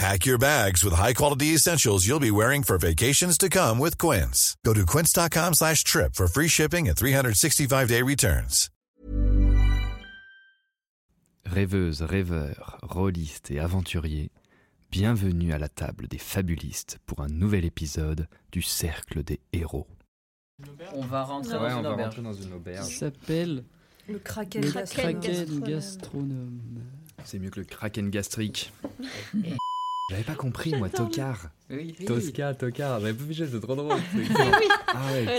[0.00, 4.56] Pack your bags with high-quality essentials you'll be wearing for vacations to come with Quince.
[4.64, 8.70] Go to quince.com slash trip for free shipping and 365-day returns.
[11.44, 14.30] Rêveuses, rêveurs, rôlistes et aventuriers,
[14.90, 19.86] bienvenue à la table des fabulistes pour un nouvel épisode du Cercle des Héros.
[20.94, 22.16] On va rentrer Ouais, dans on une va auberge.
[22.16, 23.64] rentrer dans une qui s'appelle
[24.08, 24.62] Le kraken.
[24.62, 25.20] le gastronome.
[25.20, 26.60] Kraken Gastronome.
[27.26, 28.72] C'est mieux que le kraken gastrique.
[30.10, 31.50] J'avais pas compris, moi, tocard.
[31.70, 31.94] Oui.
[32.04, 33.96] Tosca, tocard, j'avais pas vu, c'est trop drôle.
[34.88, 35.38] Ah ouais.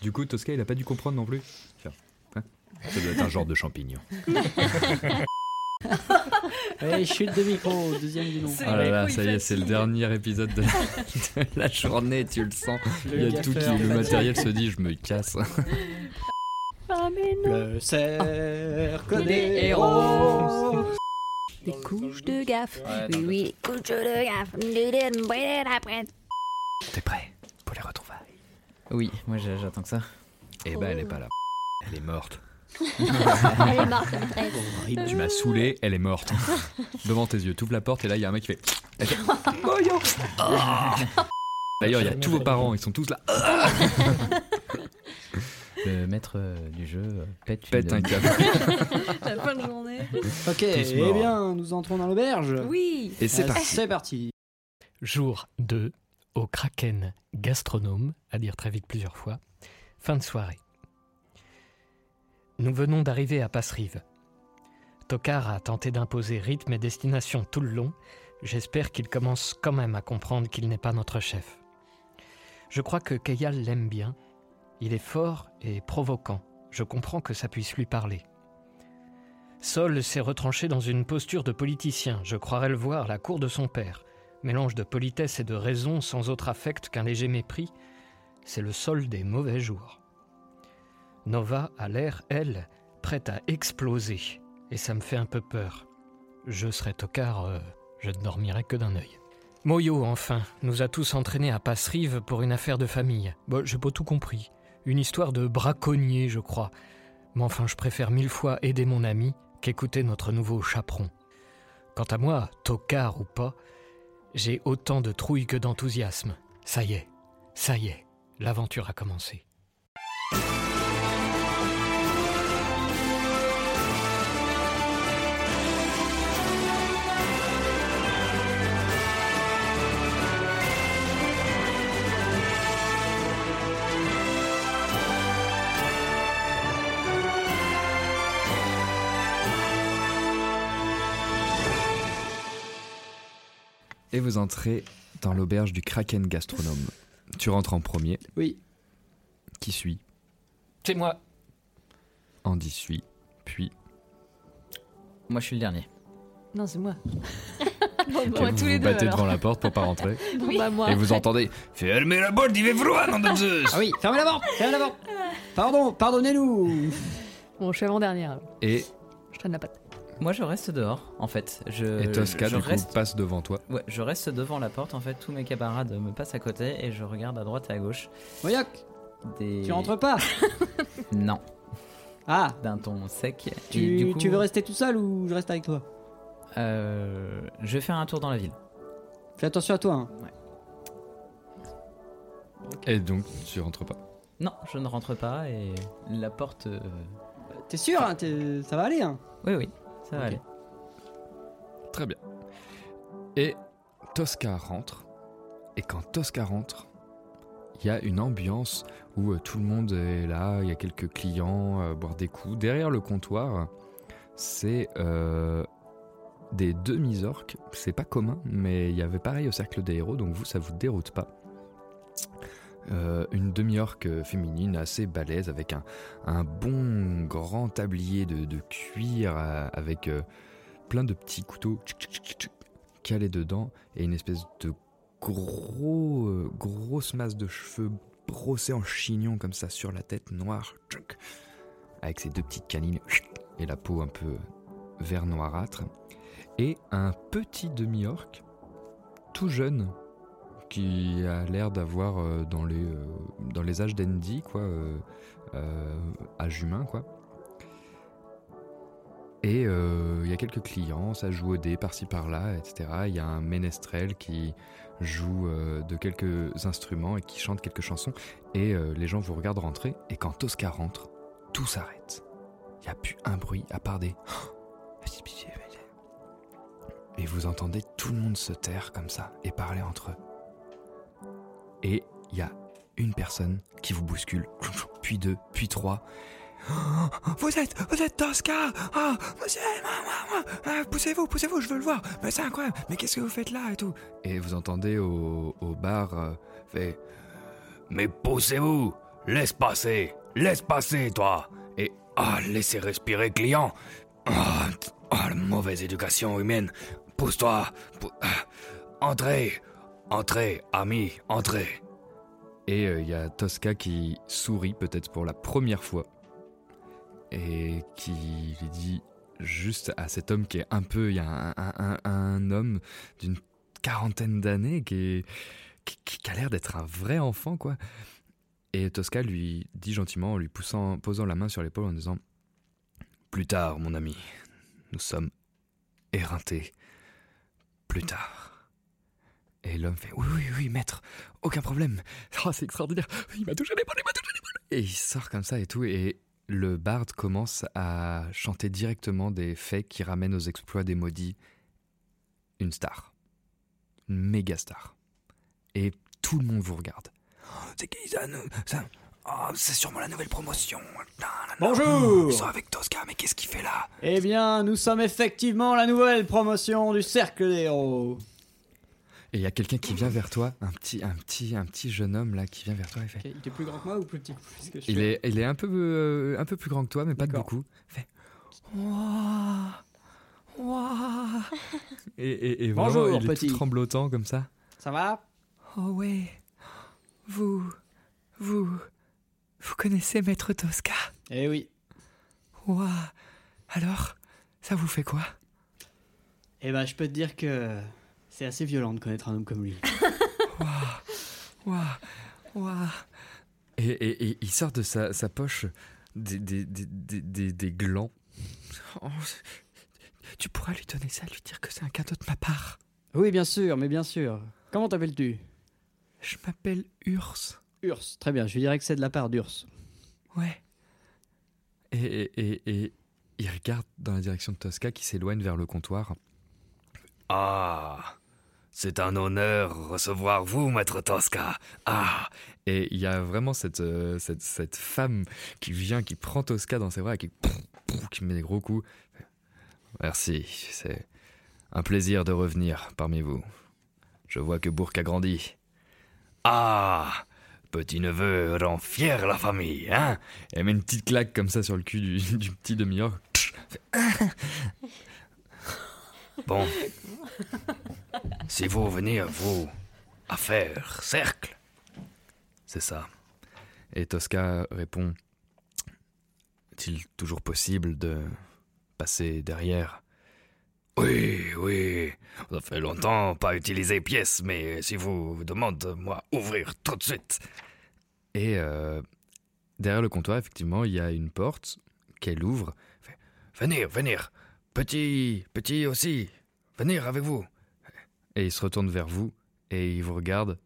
[0.00, 1.42] Du coup, Tosca, il a pas dû comprendre non plus.
[1.80, 1.90] Tiens,
[2.36, 2.44] hein
[2.88, 3.98] Ça doit être un genre de champignon.
[6.78, 8.54] Allez, chute de micro, deuxième du nom.
[8.64, 12.24] Ah là là, ça y est, c'est le dernier épisode de la, de la journée,
[12.24, 12.78] tu le sens.
[13.12, 15.36] Il y a tout qui, le matériel se dit, je me casse.
[16.88, 20.84] Le cercle des Des héros.
[21.64, 22.80] Des couches de gaffe.
[22.84, 24.50] Ouais, oui, oui, couches de gaffe.
[26.92, 27.32] T'es prêt
[27.64, 28.18] pour les retrouvailles?
[28.90, 30.00] Oui, moi j'attends que ça.
[30.66, 31.28] Eh ben, elle est pas là.
[31.86, 32.40] Elle est morte.
[32.80, 34.52] Elle est morte, la maîtresse.
[35.06, 36.32] Tu m'as saoulé, elle est morte.
[37.04, 38.60] Devant tes yeux, t'ouvres la porte et là, il y a un mec qui fait.
[40.38, 40.94] Ah.
[41.82, 43.20] D'ailleurs, il y a tous vos parents, ils sont tous là.
[45.86, 48.26] Le maître euh, du jeu euh, pète, Pète une- un câble.
[49.24, 49.98] La fin de journée.
[50.48, 52.54] Ok, eh bien, nous entrons dans l'auberge.
[52.68, 53.12] Oui.
[53.20, 53.64] Et c'est Ah, parti.
[53.64, 54.30] C'est parti.
[55.00, 55.92] Jour 2
[56.34, 59.38] au Kraken Gastronome, à dire très vite plusieurs fois.
[59.98, 60.58] Fin de soirée.
[62.58, 64.02] Nous venons d'arriver à Passerive.
[65.08, 67.92] Tokar a tenté d'imposer rythme et destination tout le long.
[68.42, 71.58] J'espère qu'il commence quand même à comprendre qu'il n'est pas notre chef.
[72.70, 74.14] Je crois que Kayal l'aime bien.
[74.82, 76.42] Il est fort et provoquant.
[76.70, 78.22] Je comprends que ça puisse lui parler.
[79.60, 82.20] Sol s'est retranché dans une posture de politicien.
[82.24, 84.04] Je croirais le voir à la cour de son père
[84.42, 87.72] mélange de politesse et de raison sans autre affect qu'un léger mépris,
[88.44, 90.00] c'est le sol des mauvais jours.
[91.26, 92.68] Nova a l'air, elle,
[93.02, 94.40] prête à exploser,
[94.70, 95.86] et ça me fait un peu peur.
[96.46, 97.58] Je serais tocard, euh,
[98.00, 99.18] je ne dormirais que d'un œil.
[99.64, 103.32] Moyo, enfin, nous a tous entraînés à Passerive pour une affaire de famille.
[103.46, 104.50] Bon, j'ai pas tout compris.
[104.84, 106.70] Une histoire de braconnier, je crois.
[107.34, 111.08] Mais enfin, je préfère mille fois aider mon ami qu'écouter notre nouveau chaperon.
[111.94, 113.54] Quant à moi, tocard ou pas,
[114.34, 116.36] j'ai autant de trouille que d'enthousiasme.
[116.64, 117.08] Ça y est,
[117.54, 118.06] ça y est,
[118.38, 119.44] l'aventure a commencé.
[144.12, 144.84] Et vous entrez
[145.22, 146.86] dans l'auberge du Kraken Gastronome.
[147.38, 148.18] Tu rentres en premier.
[148.36, 148.58] Oui.
[149.60, 149.98] Qui suit?
[150.84, 151.18] C'est moi.
[152.44, 153.02] Andy suit.
[153.44, 153.70] Puis.
[155.28, 155.88] Moi je suis le dernier.
[156.54, 156.94] Non, c'est moi.
[158.08, 158.84] Et moi, vous tous vous les deux.
[158.84, 159.14] battez alors.
[159.16, 160.16] devant la porte pour pas rentrer.
[160.38, 160.90] Bon, bah, moi.
[160.90, 164.18] Et vous entendez Fermez la porte, il fait froid, nom de Zeus Ah oui, fermez
[164.18, 164.96] la porte, fermez la porte.
[165.54, 166.90] Pardon, pardonnez-nous.
[167.60, 168.32] Bon, je suis avant-dernière.
[168.32, 168.42] alors.
[168.60, 168.84] Et,
[169.32, 169.80] Je traîne la patte.
[170.22, 171.62] Moi je reste dehors en fait.
[171.66, 173.58] Je, et Tosca, je du coup, reste, passe devant toi.
[173.70, 175.14] ouais, je reste devant la porte en fait.
[175.14, 178.08] Tous mes camarades me passent à côté et je regarde à droite et à gauche.
[178.44, 178.66] Moyoc,
[179.38, 179.62] Des...
[179.64, 180.16] tu rentres pas
[181.12, 181.38] Non,
[182.26, 183.48] Ah, d'un ton sec.
[183.48, 185.82] et tu, du coup, tu veux rester tout seul ou je reste avec toi?
[186.58, 188.52] Euh, Je vais faire un tour dans la ville.
[189.36, 189.94] Fais attention à toi.
[189.94, 190.08] hein.
[192.86, 193.96] Et donc, tu rentres pas.
[194.40, 195.74] Non, je ne rentre pas et
[196.10, 196.66] la porte.
[196.66, 196.78] euh,
[197.68, 198.14] T'es sûr hein,
[198.62, 199.68] Ça va aller hein Oui, oui,
[201.92, 202.16] Très bien.
[203.36, 203.54] Et
[204.14, 205.06] Tosca rentre.
[205.76, 206.86] Et quand Tosca rentre,
[207.80, 208.84] il y a une ambiance
[209.16, 212.28] où euh, tout le monde est là, il y a quelques clients à boire des
[212.28, 212.58] coups.
[212.58, 213.68] Derrière le comptoir,
[214.36, 215.64] c'est euh,
[216.52, 217.56] des demi-orques.
[217.72, 220.58] C'est pas commun, mais il y avait pareil au cercle des héros, donc vous, ça
[220.58, 221.28] vous déroute pas.
[222.90, 225.84] Euh, une demi-orque féminine assez balèze avec un,
[226.26, 230.22] un bon grand tablier de, cuir euh, avec euh,
[230.88, 231.78] plein de petits couteaux
[233.02, 234.72] calés dedans et une espèce de
[235.20, 237.90] gros grosse masse de cheveux
[238.26, 240.74] brossés en chignon comme ça sur la tête noire
[242.02, 242.98] avec ses deux petites canines
[243.60, 244.36] et la peau un peu
[244.98, 245.84] vert noirâtre.
[246.58, 248.42] Et un petit demi-orque
[249.32, 249.88] tout jeune
[250.72, 253.06] qui a l'air d'avoir euh, dans les euh,
[253.52, 254.98] dans les âges d'Andy quoi euh,
[256.40, 257.04] âge humain quoi
[259.44, 262.88] et il y a quelques clients, ça joue au dé par-ci par-là, etc.
[263.08, 264.54] Il y a un ménestrel qui
[265.00, 268.12] joue de quelques instruments et qui chante quelques chansons.
[268.54, 269.96] Et les gens vous regardent rentrer.
[270.10, 271.10] Et quand Tosca rentre,
[271.52, 272.22] tout s'arrête.
[272.82, 274.14] Il n'y a plus un bruit à part des.
[277.18, 280.31] Et vous entendez tout le monde se taire comme ça et parler entre eux.
[281.82, 282.50] Et il y a
[282.96, 284.46] une personne qui vous bouscule,
[285.02, 286.04] puis deux, puis trois.
[287.38, 291.78] Vous êtes, vous êtes Tosca Ah, monsieur, moi, moi, moi, ah, poussez-vous, poussez-vous, je veux
[291.78, 292.00] le voir.
[292.22, 292.76] Mais c'est incroyable.
[292.88, 293.92] Mais qu'est-ce que vous faites là et tout?
[294.22, 296.30] Et vous entendez au, bar euh,
[296.72, 296.96] fait
[297.90, 298.94] Mais poussez-vous,
[299.26, 301.48] laisse passer, laisse passer, toi.
[301.76, 303.74] Et ah, laissez respirer, client.
[304.26, 306.70] Ah, t- ah, la mauvaise éducation humaine.
[307.16, 307.66] Pousse-toi.
[307.98, 308.46] pou- ah,
[309.00, 309.60] entrez,
[310.12, 311.82] entrez, ami, entrez.
[312.66, 316.06] Et il y a Tosca qui sourit peut-être pour la première fois
[317.30, 318.12] et qui
[318.60, 319.02] lui dit
[319.40, 321.54] juste à cet homme qui est un peu, il y a
[322.04, 322.78] un, homme
[323.18, 323.36] d'une
[323.80, 325.24] quarantaine d'années qui
[326.28, 327.76] a l'air d'être un vrai enfant quoi.
[328.74, 332.18] Et Tosca lui dit gentiment en lui poussant, posant la main sur l'épaule en disant
[333.30, 334.16] Plus tard, mon ami,
[334.92, 335.30] nous sommes
[336.12, 336.72] éreintés.
[337.88, 338.41] Plus tard.
[339.64, 341.02] Et l'homme fait Oui, oui, oui, maître,
[341.42, 342.02] aucun problème.
[342.44, 343.06] Oh, c'est extraordinaire.
[343.36, 344.52] Il m'a touché l'épaule, il m'a touché l'épaule.
[344.72, 345.84] Et il sort comme ça et tout.
[345.84, 351.36] Et le barde commence à chanter directement des faits qui ramènent aux exploits des maudits
[352.58, 353.12] une star.
[354.08, 354.96] Une méga star.
[355.74, 357.08] Et tout le monde vous regarde.
[357.44, 358.20] Oh, C'est qui ça
[359.24, 360.80] Oh, c'est sûrement la nouvelle promotion.
[361.60, 363.88] Bonjour Ils sont avec Tosca, mais qu'est-ce qu'il fait là?
[364.02, 368.18] Eh bien, nous sommes effectivement la nouvelle promotion du Cercle des Héros.
[369.34, 371.90] Et il y a quelqu'un qui vient vers toi, un petit, un petit, un petit
[371.90, 373.20] jeune homme là qui vient vers toi et fait.
[373.24, 374.34] Il est plus grand que moi ou plus petit
[374.70, 376.90] que je Il fais est, il est un peu, euh, un peu plus grand que
[376.90, 377.64] toi, mais pas de beaucoup.
[377.88, 378.08] Il fait.
[378.74, 379.84] Ouah,
[380.58, 381.42] ouah.
[382.18, 383.46] Et, et, et Bonjour, vraiment, il est petit.
[383.46, 384.50] tout tremblotant comme ça.
[384.78, 385.24] Ça va?
[385.78, 386.30] Oh ouais,
[387.26, 387.64] vous,
[388.38, 388.66] vous,
[389.60, 390.92] vous connaissez Maître Tosca?
[391.30, 391.70] Eh oui.
[392.66, 393.12] Ouah.
[393.70, 394.14] Alors,
[394.60, 395.22] ça vous fait quoi?
[396.60, 397.80] Eh ben, je peux te dire que
[398.42, 399.76] c'est assez violent de connaître un homme comme lui.
[401.64, 402.00] Ouah,
[402.56, 402.88] ouah.
[403.78, 405.66] Et, et- et il sort de sa, sa poche
[406.16, 408.10] des, des, des, des, des- des glands.
[409.00, 409.08] Oh,
[410.38, 412.80] tu pourras lui donner ça, lui dire que c'est un cadeau de ma part.
[413.14, 414.42] Oui, bien sûr, mais bien sûr.
[414.72, 415.38] Comment t'appelles-tu?
[416.20, 417.62] Je m'appelle Urs.
[417.82, 418.18] Urs.
[418.18, 419.66] Très bien, je lui dirais que c'est de la part d'Urs.
[420.36, 420.60] Ouais.
[421.92, 422.92] Et, et, et, et
[423.38, 426.16] il regarde dans la direction de Tosca qui s'éloigne vers le comptoir.
[427.28, 428.16] Ah,
[428.72, 431.58] c'est un honneur recevoir vous, maître Tosca.
[431.84, 432.28] Ah,
[432.66, 435.24] et il y a vraiment cette, euh, cette, cette femme
[435.60, 437.30] qui vient, qui prend Tosca dans ses bras et qui,
[438.10, 438.86] qui met des gros coups.
[440.00, 441.06] Merci, c'est
[441.72, 443.44] un plaisir de revenir parmi vous.
[444.26, 445.54] Je vois que Bourg a grandi.
[446.44, 447.12] Ah,
[447.70, 450.18] petit neveu rend fier la famille, hein
[450.54, 453.20] Elle met une petite claque comme ça sur le cul du, du petit demi-heure.
[456.46, 456.66] Bon.
[458.48, 459.68] Si vous venez, vous,
[460.28, 461.56] à faire cercle.
[462.66, 463.08] C'est ça.
[463.94, 465.14] Et Tosca répond
[466.72, 468.22] Est-il toujours possible de
[468.96, 470.02] passer derrière?
[470.98, 472.12] Oui, oui.
[472.50, 477.38] Ça fait longtemps pas utilisé pièce, mais si vous demandez, moi, ouvrir tout de suite.
[478.34, 479.02] Et euh,
[479.78, 481.78] derrière le comptoir, effectivement, il y a une porte
[482.20, 482.74] qu'elle ouvre.
[483.54, 484.32] Venir, venir.
[484.74, 486.30] Petit, petit aussi.
[486.78, 487.44] Venir avec vous.
[488.36, 489.32] Et il se retourne vers vous
[489.70, 490.58] et il vous regarde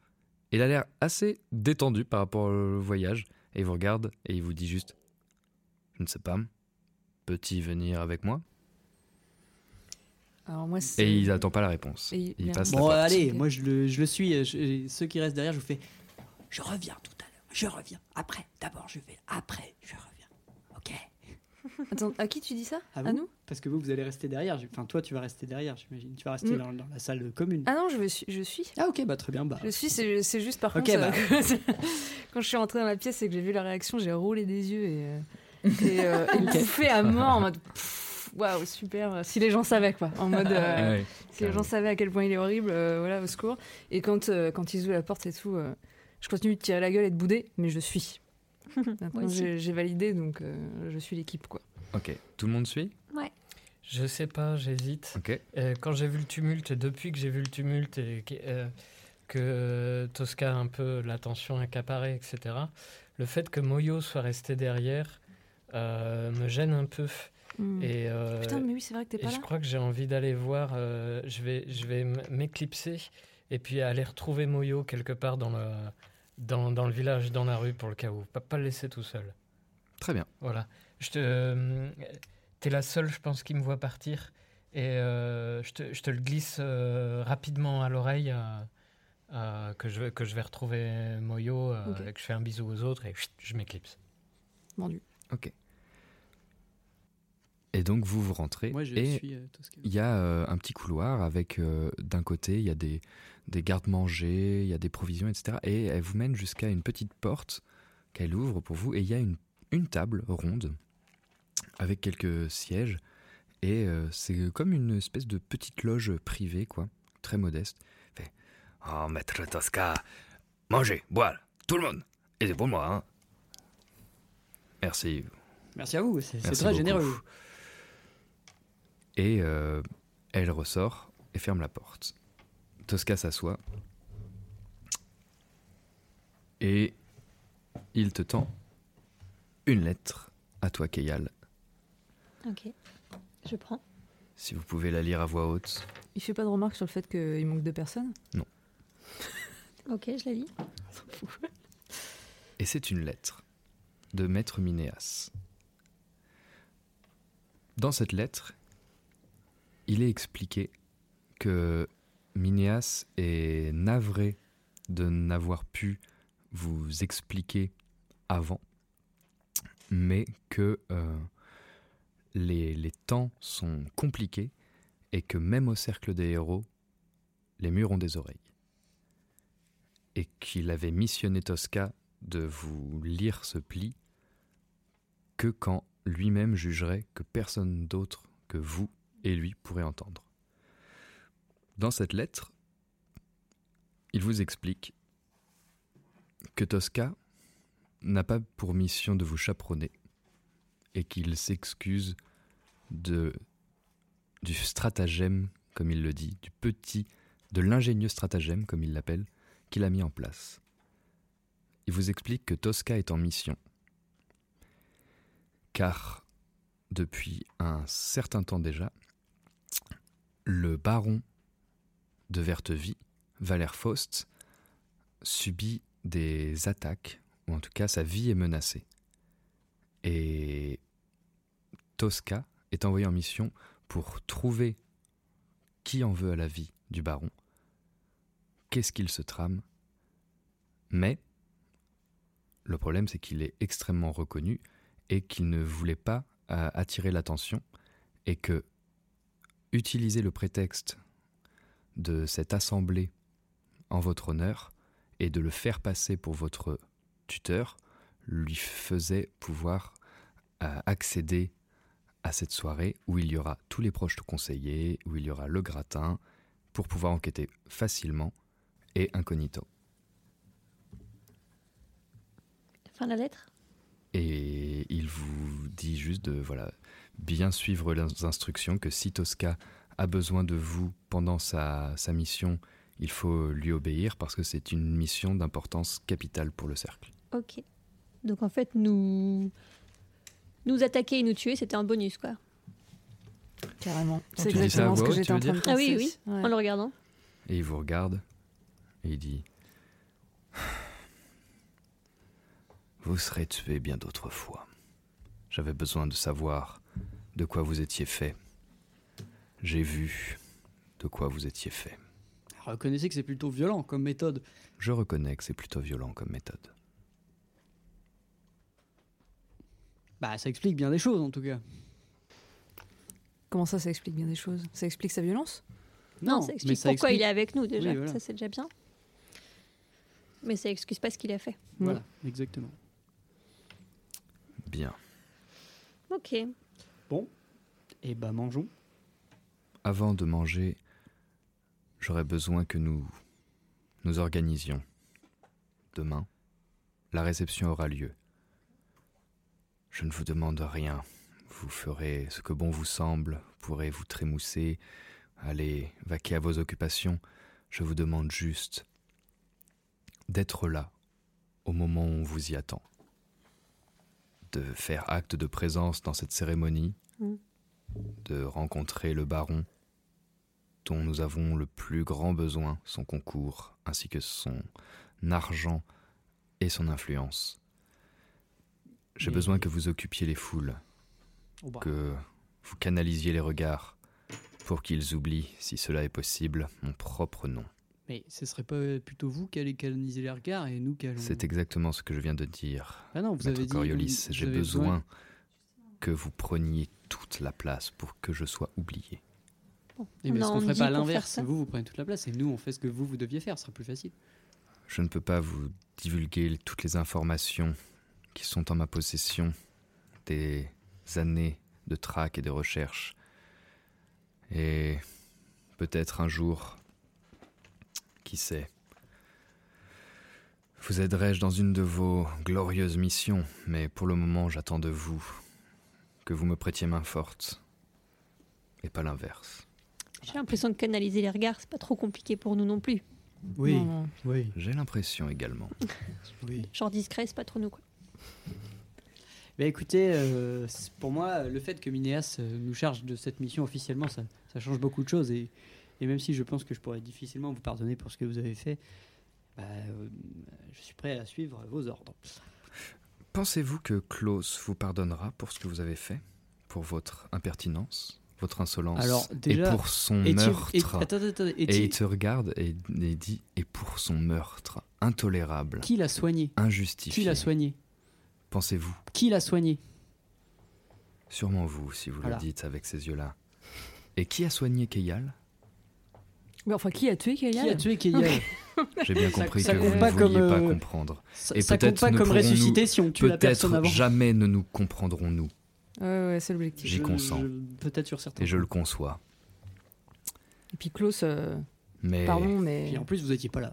[0.53, 3.25] Il a l'air assez détendu par rapport au voyage.
[3.55, 4.97] Et il vous regarde et il vous dit juste
[5.95, 6.37] Je ne sais pas.
[7.25, 8.41] Peux-tu venir avec moi?
[10.47, 10.79] Alors moi.
[10.99, 12.13] Et il n'attend pas la réponse.
[12.13, 12.99] Et il- passe la Bon, porte.
[12.99, 14.45] allez, moi je le, je le suis.
[14.45, 15.81] je- ceux qui restent derrière, je vous fais
[16.51, 17.43] Je reviens tout à l'heure.
[17.53, 17.99] Je reviens.
[18.15, 19.19] Après, d'abord, je vais.
[19.27, 20.06] Après, je reviens.
[21.93, 22.79] Attends, à qui tu dis ça?
[22.95, 23.29] À nous?
[23.47, 24.59] Parce que vous, vous allez rester derrière.
[24.73, 26.15] Enfin, toi, tu vas rester derrière, j'imagine.
[26.17, 26.59] Tu vas rester Mm.
[26.59, 27.63] dans, dans la salle commune.
[27.67, 28.65] Ah non, je, vais- je suis.
[28.79, 29.45] Ah, ok, bah très bien.
[29.45, 31.11] Bah, Je suis, c'est juste par contre, bah.
[31.33, 31.43] euh,
[32.33, 34.45] quand je suis rentrée dans la pièce et que j'ai vu la réaction, j'ai roulé
[34.45, 35.21] des yeux et, euh,
[35.83, 39.25] et, euh, et bouffé à mort en mode pff, waouh, super.
[39.25, 41.97] Si les gens savaient quoi, en mode euh, Ah ouais, si les gens savaient à
[41.97, 43.57] quel point il est horrible, euh, voilà, au secours.
[43.91, 45.73] Et quand, euh, quand ils ouvrent la porte et tout, euh,
[46.21, 48.21] je continue de tirer la gueule et de bouder, mais je suis.
[49.01, 51.61] Maintenant, j'ai validé, donc euh, je suis l'équipe quoi.
[51.95, 52.91] Ok, tout le monde suit?
[53.89, 55.15] Je sais pas, j'hésite.
[55.17, 55.41] Ok.
[55.57, 58.67] Euh, quand j'ai vu le tumulte, depuis que j'ai vu le tumulte et que, euh,
[59.29, 62.57] que, Tosca a un peu l'attention accaparée, etc.,
[63.19, 65.21] le fait que Moyo soit resté derrière
[65.75, 67.07] euh, me gêne un peu.
[67.61, 67.81] Hmm.
[67.81, 69.41] Et, euh, Putain, mais oui, c'est vrai que t'es et pas je là.
[69.43, 70.73] crois que j'ai envie d'aller voir.
[70.75, 73.01] euh, je vais, je vais m'éclipser
[73.53, 75.65] et puis aller retrouver Moyo quelque part dans le,
[76.39, 78.25] dans, dans le village, dans la rue pour le cas où.
[78.33, 79.35] Pas, pas le laisser tout seul.
[80.01, 80.27] Très bien.
[80.41, 80.67] Voilà.
[80.99, 81.91] Je te, euh,
[82.61, 84.33] t'es la seule, je pense, qui me voit partir.
[84.73, 88.61] Et euh, je, te, je te le glisse euh, rapidement à l'oreille euh,
[89.33, 92.01] euh, que, je, vais- que je vais retrouver Moyo euh, Ok.
[92.07, 93.99] et que je fais un bisou aux autres et chut, je m'éclipse.
[94.77, 95.01] Vendu.
[95.33, 95.51] Ok.
[97.73, 99.47] Et donc vous vous rentrez moi, je et euh,
[99.85, 103.01] il y a euh, un petit couloir avec euh, d'un côté il y a des,
[103.49, 105.59] des gardes-manger, il y a des provisions, etc.
[105.63, 107.63] Et elle vous mène jusqu'à une petite porte
[108.13, 109.37] qu'elle ouvre pour vous et il y a une,
[109.71, 110.75] une table ronde
[111.79, 112.99] avec quelques sièges
[113.63, 116.89] et euh, c'est comme une espèce de petite loge privée quoi,
[117.23, 117.79] très modeste.
[118.15, 118.33] Fait,
[118.89, 119.95] oh maître Tosca,
[120.71, 121.35] mangez, boire,
[121.67, 122.05] tout le monde,
[122.41, 122.87] et c'est pour moi.
[122.87, 123.03] Hein.
[124.83, 125.25] Merci,
[125.77, 126.77] Merci à vous, c'est très beaucoup.
[126.77, 127.21] généreux.
[129.17, 129.83] Et euh,
[130.33, 132.15] elle ressort et ferme la porte.
[132.87, 133.59] Tosca s'assoit.
[136.61, 136.95] Et
[137.95, 138.51] il te tend
[139.67, 140.31] une lettre
[140.63, 141.31] à toi, Keyal.
[142.47, 142.69] Ok.
[143.49, 143.81] Je prends.
[144.37, 145.87] Si vous pouvez la lire à voix haute.
[146.15, 148.13] Il fait pas de remarques sur le fait qu'il manque deux personnes?
[149.89, 150.49] Ok, je la lis.
[152.59, 153.45] Et c'est une lettre
[154.15, 155.31] de Maître Minéas.
[157.77, 158.53] Dans cette lettre,
[159.87, 160.71] il est expliqué
[161.39, 161.89] que
[162.37, 164.37] Minéas est navré
[164.89, 166.01] de n'avoir pu
[166.53, 167.73] vous expliquer
[168.29, 168.61] avant,
[169.91, 171.19] mais que euh,
[172.35, 174.51] les, les temps sont compliqués
[175.13, 176.65] et que même au cercle des héros,
[177.59, 178.41] les murs ont des oreilles.
[180.15, 183.95] Et qu'il avait missionné Tosca de vous lire ce pli
[185.37, 188.91] que quand lui-même jugerait que personne d'autre que vous
[189.25, 190.26] et lui pourrait entendre.
[191.79, 192.53] Dans cette lettre,
[194.13, 194.95] il vous explique
[196.55, 197.15] que Tosca
[198.01, 199.91] n'a pas pour mission de vous chaperonner
[200.95, 202.17] et qu'il s'excuse
[202.91, 203.35] de
[204.43, 207.07] du stratagème, comme il le dit, du petit,
[207.53, 209.27] de l'ingénieux stratagème, comme il l'appelle,
[209.71, 210.61] qu'il a mis en place.
[211.87, 213.57] Il vous explique que Tosca est en mission,
[215.73, 216.25] car
[216.91, 218.93] depuis un certain temps déjà,
[220.45, 221.23] le baron
[222.31, 222.97] de Vertevie,
[223.41, 224.29] Valère Faust,
[225.23, 228.85] subit des attaques, ou en tout cas sa vie est menacée.
[230.05, 230.79] Et
[231.97, 233.53] Tosca est envoyé en mission
[233.89, 234.77] pour trouver
[235.85, 237.31] qui en veut à la vie du baron,
[238.71, 239.63] qu'est-ce qu'il se trame,
[240.91, 241.19] mais
[242.65, 244.61] le problème c'est qu'il est extrêmement reconnu
[245.09, 247.63] et qu'il ne voulait pas euh, attirer l'attention
[248.27, 248.65] et que
[249.73, 250.99] utiliser le prétexte
[251.97, 253.11] de cette assemblée
[253.91, 254.73] en votre honneur
[255.19, 256.79] et de le faire passer pour votre
[257.27, 257.77] tuteur
[258.27, 259.95] lui faisait pouvoir
[260.63, 261.53] euh, accéder
[262.23, 265.47] à cette soirée où il y aura tous les proches conseillers, où il y aura
[265.47, 266.19] le gratin,
[266.73, 268.33] pour pouvoir enquêter facilement
[268.95, 269.67] et incognito.
[272.95, 273.47] Fin de la lettre?
[274.13, 276.73] Et il vous dit juste de voilà,
[277.19, 279.57] bien suivre les instructions, que si Tosca
[279.99, 282.59] a besoin de vous pendant sa, sa mission,
[283.01, 287.11] il faut lui obéir parce que c'est une mission d'importance capitale pour le cercle.
[287.33, 287.63] Ok.
[288.25, 289.51] Donc en fait, nous.
[290.67, 292.35] Nous attaquer et nous tuer, c'était un bonus, quoi.
[293.81, 294.21] Carrément.
[294.37, 295.71] C'est exactement ce que j'étais en train de dire penser.
[295.71, 296.43] Ah oui, oui, Ouais.
[296.45, 296.93] en le regardant.
[297.49, 298.21] Et il vous regarde
[299.05, 299.45] et il dit
[303.03, 304.67] Vous serez tué bien d'autres fois.
[305.51, 306.81] J'avais besoin de savoir
[307.37, 308.35] de quoi vous étiez fait.
[309.67, 310.39] J'ai vu
[311.01, 311.99] de quoi vous étiez fait.
[312.65, 314.41] Reconnaissez que c'est plutôt violent comme méthode.
[314.79, 316.61] Je reconnais que c'est plutôt violent comme méthode.
[320.21, 321.59] Bah, ça explique bien des choses en tout cas.
[323.51, 324.63] Comment ça, ça explique bien des choses?
[324.73, 325.65] Ça explique sa violence?
[326.23, 327.91] Non, ça mais explique ça pourquoi explique- il est avec nous déjà.
[327.91, 328.13] Oui, voilà.
[328.13, 328.69] Ça, c'est déjà bien.
[330.45, 331.57] Mais ça excuse pas ce qu'il a fait.
[331.81, 332.71] Voilà, exactement.
[334.69, 334.95] Bien.
[336.11, 336.37] Ok.
[337.11, 337.27] Bon,
[338.05, 338.69] et bah mangeons.
[339.87, 340.79] Avant de manger,
[342.01, 343.09] j'aurais besoin que nous
[344.03, 344.83] nous organisions.
[345.95, 346.27] Demain,
[347.13, 348.13] la réception aura lieu.
[349.93, 351.05] Je ne vous demande rien.
[351.51, 354.81] Vous ferez ce que bon vous semble, pourrez vous trémousser,
[355.39, 357.21] aller vaquer à vos occupations.
[357.71, 358.89] Je vous demande juste
[360.29, 360.91] d'être là
[361.65, 362.83] au moment où on vous y attend.
[364.51, 367.37] De faire acte de présence dans cette cérémonie, Mm.
[368.25, 369.65] de rencontrer le baron
[370.87, 374.63] dont nous avons le plus grand besoin, son concours, ainsi que son
[375.31, 375.83] argent
[376.61, 377.61] et son influence.
[379.17, 380.77] J'ai besoin que vous occupiez les foules,
[381.63, 382.15] Oh bah, que
[382.65, 383.97] vous canalisiez les regards,
[384.67, 387.65] pour qu'ils oublient, si cela est possible, mon propre nom.
[388.09, 391.21] Mais ce serait pas plutôt vous qui allez canoniser les regards et nous qui allons.
[391.21, 393.69] C'est exactement ce que je viens de dire, Ah non, vous Maître avez.
[393.69, 394.29] Coriolis.
[394.31, 395.03] J'ai besoin
[395.99, 399.23] que vous preniez toute la place pour que je sois oublié.
[400.25, 401.39] Et mais est-ce qu'on ferait pas l'inverse.
[401.39, 403.41] Vous, vous prenez toute la place et nous, on fait ce que vous, vous deviez
[403.41, 403.59] faire.
[403.59, 404.11] Ce sera plus facile.
[404.87, 407.75] Je ne peux pas vous divulguer toutes les informations
[408.35, 409.53] qui sont en ma possession
[410.27, 410.69] des
[411.17, 413.15] années de traque et de recherche.
[414.51, 414.99] Et
[415.77, 416.77] peut-être un jour,
[418.25, 418.69] qui sait,
[420.83, 425.25] vous aiderai-je dans une de vos glorieuses missions, mais pour le moment j'attends de vous
[426.25, 427.63] que vous me prêtiez main forte,
[428.83, 429.66] et pas l'inverse.
[430.27, 433.03] J'ai l'impression de canaliser les regards, c'est pas trop compliqué pour nous non plus.
[433.57, 434.09] Oui, Non, non.
[434.25, 435.71] oui, J'ai l'impression également.
[436.49, 436.63] oui.
[436.73, 437.81] Genre discret, c'est pas trop nous quoi.
[439.59, 440.67] Bah écoutez, euh,
[441.01, 444.61] pour moi, le fait que Minéas euh, nous charge de cette mission officiellement, ça, ça
[444.61, 445.31] change beaucoup de choses.
[445.31, 445.49] Et,
[446.01, 448.37] et même si je pense que je pourrais difficilement vous pardonner pour ce que vous
[448.37, 448.79] avez fait,
[449.57, 450.09] bah, euh,
[450.75, 452.13] je suis prêt à suivre vos ordres.
[453.33, 456.21] Pensez-vous que Klaus vous pardonnera pour ce que vous avez fait
[456.69, 458.21] Pour votre impertinence?
[458.41, 461.55] Votre insolence Alors, déjà, Et pour son Et tu- meurtre et- attends, attends, attends, et
[461.63, 466.09] Et tu- il te regarde et, et dit Et pour son meurtre intolérable, qui l'a
[466.09, 466.51] soigné?
[466.57, 467.13] injustifié.
[467.23, 467.75] Qui l'a soigné?
[468.51, 468.95] Pensez-vous?
[469.15, 469.79] Qui l'a soigné?
[471.31, 472.37] Sûrement vous, si vous Voilà.
[472.37, 473.35] le dites avec ces yeux-là.
[474.17, 475.33] Et qui a soigné Keyal?
[476.67, 478.29] Mais enfin, qui a tué Qui Kayal a tué Keyal?
[479.05, 481.23] J'ai bien compris ça que vous compte ne pas vouliez comme, pas euh, comprendre.
[481.33, 483.71] Ça, Et ça compte peut-être pas ne comme pourrons-nous- ressusciter si on tue la personne
[483.73, 485.49] Peut-être jamais ne nous comprendrons nous.
[486.01, 486.91] Ouais, ouais, c'est l'objectif.
[486.91, 487.43] J'y consens.
[487.81, 488.45] Peut-être sur certains.
[488.45, 489.21] Et je le conçois.
[490.73, 491.57] Et puis Klaus, euh,
[492.03, 492.87] Mais pardon, mais.
[492.89, 493.73] Puis en plus, vous étiez pas là.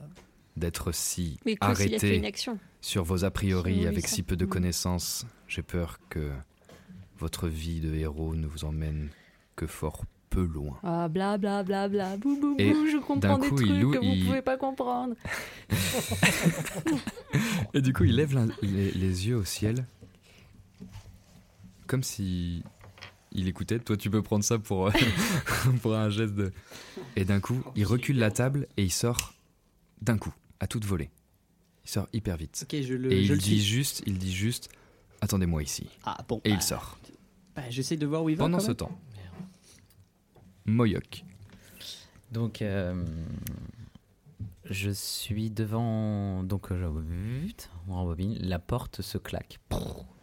[0.56, 2.60] d'être si Mais Klaus, il a fait arrêté une action.
[2.82, 4.16] sur vos a priori Oui, avec ça.
[4.16, 4.50] si peu de Mm.
[4.50, 6.32] connaissances, j'ai peur que
[7.18, 9.10] votre vie de héros ne vous emmène
[9.56, 10.78] que fort peu loin.
[10.84, 13.92] Ah, bla bla bla bla, bou bou Et bou, je comprends des coup, trucs loue-
[13.92, 15.16] que vous il- pouvez pas comprendre.
[17.74, 19.86] Et du coup, il lève les yeux au ciel,
[21.94, 22.64] comme si
[23.34, 23.78] il écoutait.
[23.78, 24.92] Toi, tu peux prendre ça pour, euh,
[25.84, 26.52] pour un geste de.
[27.16, 29.36] Et d'un coup, il recule la table et il sort
[30.02, 31.12] d'un coup, à toute volée.
[31.86, 32.66] Il sort hyper vite.
[32.68, 33.12] Ok, je le.
[33.14, 33.62] et je il le dit suis.
[33.62, 34.70] juste, il dit juste,
[35.22, 35.86] attendez-moi ici.
[36.04, 36.42] Ah bon.
[36.46, 36.98] Et bah, il sort.
[37.56, 38.46] bah, J'essaye de voir où il va.
[38.46, 38.78] Pendant quand ce même.
[38.78, 39.00] temps,
[40.66, 41.26] Moyoc.
[42.32, 43.06] Donc, euh,
[44.68, 46.42] je suis devant.
[46.42, 46.88] Donc, je
[47.46, 48.36] vite, on rembobine.
[48.40, 49.60] La porte se claque.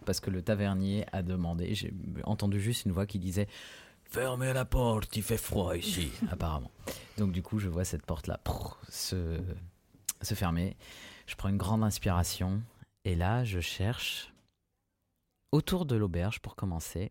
[0.07, 1.75] Parce que le tavernier a demandé.
[1.75, 1.93] J'ai
[2.25, 3.49] entendu juste une voix qui disait
[4.05, 6.71] Fermez la porte, il fait froid ici, apparemment.
[7.17, 8.41] Donc, du coup, je vois cette porte-là
[8.89, 9.41] se,
[10.21, 10.77] se fermer.
[11.27, 12.61] Je prends une grande inspiration.
[13.05, 14.33] Et là, je cherche
[15.53, 17.11] autour de l'auberge pour commencer.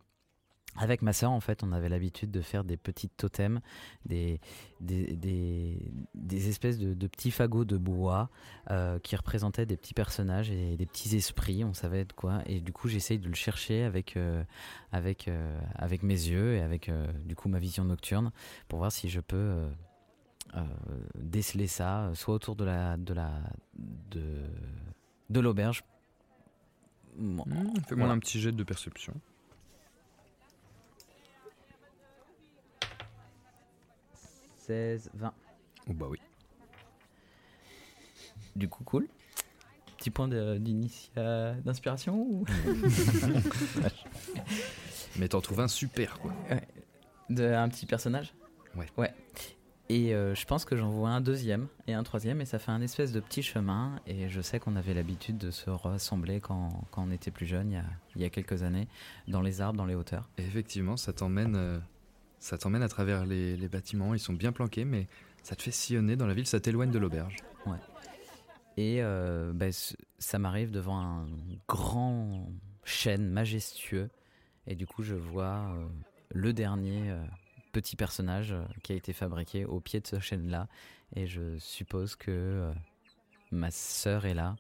[0.77, 3.59] Avec ma sœur, en fait, on avait l'habitude de faire des petits totems,
[4.05, 4.39] des,
[4.79, 8.29] des, des, des espèces de, de petits fagots de bois
[8.69, 12.41] euh, qui représentaient des petits personnages et des petits esprits, on savait de quoi.
[12.45, 14.43] Et du coup, j'essaye de le chercher avec, euh,
[14.91, 16.89] avec, euh, avec mes yeux et avec
[17.25, 18.31] du coup ma vision nocturne
[18.67, 19.67] pour voir si je peux
[21.15, 23.31] déceler ça, soit autour de la de la
[23.75, 24.43] de,
[25.29, 25.83] de l'auberge.
[27.17, 28.13] Bon, Fais-moi voilà.
[28.13, 29.13] un petit jet de perception.
[34.69, 35.33] 16, 20.
[35.89, 36.19] Oh bah oui.
[38.55, 39.07] Du coup, cool.
[39.97, 42.45] petit point d'inspiration ou...
[45.17, 46.31] Mais t'en trouves un super, quoi.
[47.31, 48.31] de un petit personnage?
[48.75, 48.85] Ouais.
[48.95, 49.11] Ouais.
[49.89, 52.69] Et euh, je pense que j'en vois un deuxième et un troisième, et ça fait
[52.69, 53.99] un espèce de petit chemin.
[54.05, 57.71] Et je sais qu'on avait l'habitude de se rassembler quand, quand on était plus jeune,
[57.71, 58.87] il y, a, il y a quelques années,
[59.27, 60.29] dans les arbres, dans les hauteurs.
[60.37, 61.79] Et effectivement, ça t'emmène, euh,
[62.39, 64.13] ça t'emmène à travers les, bâtiments.
[64.13, 65.07] Ils sont bien planqués, mais
[65.43, 66.47] ça te fait sillonner dans la ville.
[66.47, 67.37] Ça t'éloigne de l'auberge.
[68.77, 69.67] Et euh, bah,
[70.19, 71.27] ça m'arrive devant un
[71.67, 72.49] grand
[72.85, 74.09] chêne majestueux.
[74.67, 75.87] Et du coup, je vois euh,
[76.29, 77.21] le dernier euh,
[77.73, 80.67] petit personnage euh, qui a été fabriqué au pied de ce chêne-là.
[81.15, 82.71] Et je suppose que
[83.51, 84.55] ma sœur est là.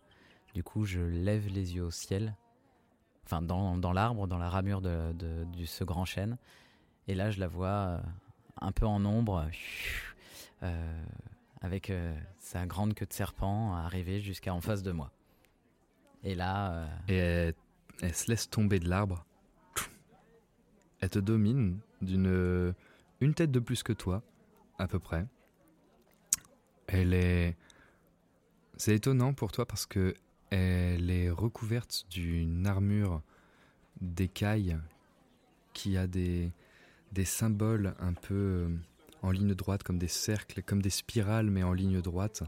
[0.55, 2.35] Du coup, je lève les yeux au ciel.
[3.23, 5.13] Enfin, dans, l'arbre, dans la ramure de
[5.63, 6.39] ce grand chêne.
[7.09, 7.99] Et là, je la vois euh,
[8.61, 9.43] un peu en ombre.
[10.61, 11.03] euh,
[11.59, 15.11] avec euh, sa grande queue de serpent arriver jusqu'à en face de moi.
[16.23, 17.55] Et là, Et elle,
[18.01, 19.25] elle se laisse tomber de l'arbre.
[20.99, 22.75] Elle te domine d'une
[23.21, 24.21] une tête de plus que toi,
[24.77, 25.25] à peu près.
[26.85, 27.57] Elle est.
[28.77, 30.13] C'est étonnant pour toi parce que
[30.51, 33.23] elle est recouverte d'une armure
[33.99, 34.77] d'écailles
[35.73, 36.51] qui a des,
[37.11, 38.69] des symboles un peu euh,
[39.21, 42.43] en ligne droite, comme des cercles, comme des spirales, mais en ligne droite.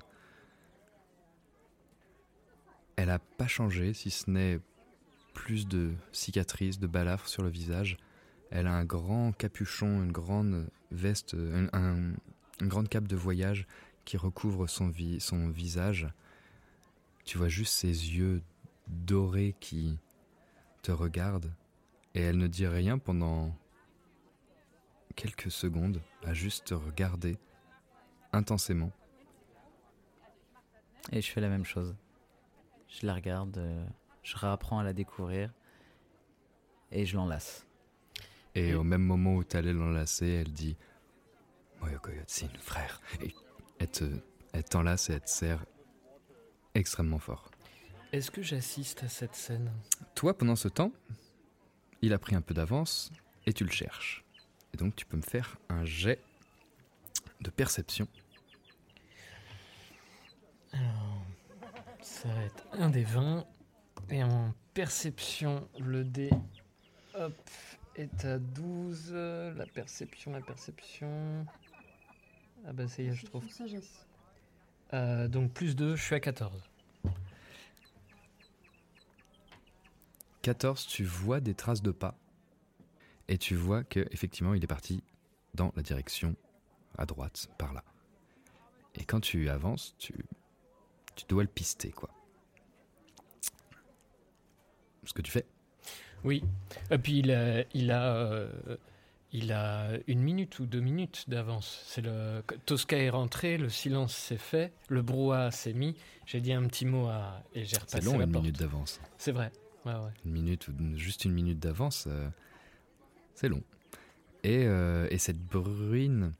[2.95, 4.59] Elle n'a pas changé, si ce n'est
[5.33, 7.97] plus de cicatrices, de balafres sur le visage.
[8.51, 12.13] Elle a un grand capuchon, une grande veste, un- un-
[12.59, 13.65] une grande cape de voyage
[14.05, 16.07] qui recouvre son visage.
[17.25, 18.41] Tu vois juste ses yeux
[18.87, 19.97] dorés qui
[20.81, 21.51] te regardent.
[22.13, 23.55] Et elle ne dit rien pendant
[25.11, 27.37] quelques secondes, à juste te regarder
[28.33, 28.91] intensément.
[31.11, 31.95] et je fais la même chose.
[32.87, 33.85] Je la regarde, euh,
[34.23, 35.51] je réapprends à la découvrir
[36.91, 37.65] et je l'enlace.
[38.53, 40.75] Et au même moment où tu allais l'enlacer, elle dit
[41.79, 43.01] Moyoko Yotsin, frère.
[43.21, 43.33] Et
[43.79, 44.19] elle te-
[44.53, 45.65] elle t'enlace et elle te serre
[46.75, 47.49] extrêmement fort.
[48.11, 49.71] Est-ce que j'assiste à cette scène?
[50.15, 50.91] Toi, pendant ce temps,
[52.01, 53.09] il a pris un peu d'avance
[53.45, 54.20] et tu le cherches.
[54.73, 56.19] Et donc, tu peux me faire un jet
[57.41, 58.07] de perception.
[60.73, 61.21] Alors,
[62.01, 63.45] ça va être un des 20.
[64.09, 66.29] Et en perception, le dé
[67.15, 67.33] hop,
[67.95, 69.09] est à 12.
[69.13, 71.45] euh, La perception, la perception.
[72.65, 73.43] Ah bah ça y est, je trouve.
[74.93, 76.69] Euh, donc plus 2, je suis à 14.
[80.41, 82.15] 14, tu vois des traces de pas.
[83.31, 85.01] Et tu vois que effectivement, il est parti
[85.53, 86.35] dans la direction
[86.97, 87.81] à droite, par là.
[88.95, 90.13] Et quand tu avances, tu,
[91.15, 92.09] tu dois le pister, quoi.
[95.05, 95.45] Ce que tu fais.
[96.25, 96.43] Oui.
[96.91, 98.49] Et puis il a, il a, euh,
[99.31, 101.81] il a une minute ou deux minutes d'avance.
[101.85, 105.95] C'est le Tosca est rentré, le silence s'est fait, le brouhaha s'est mis.
[106.25, 108.43] J'ai dit un petit mot à et j'ai repassé C'est long, la une porte.
[108.43, 108.99] minute d'avance.
[109.17, 109.51] C'est vrai.
[109.85, 110.11] Ouais, ouais.
[110.25, 112.29] Une minute ou juste une minute d'avance, euh,
[113.41, 113.63] c'est long.
[114.43, 116.33] Et, euh, et cette bruine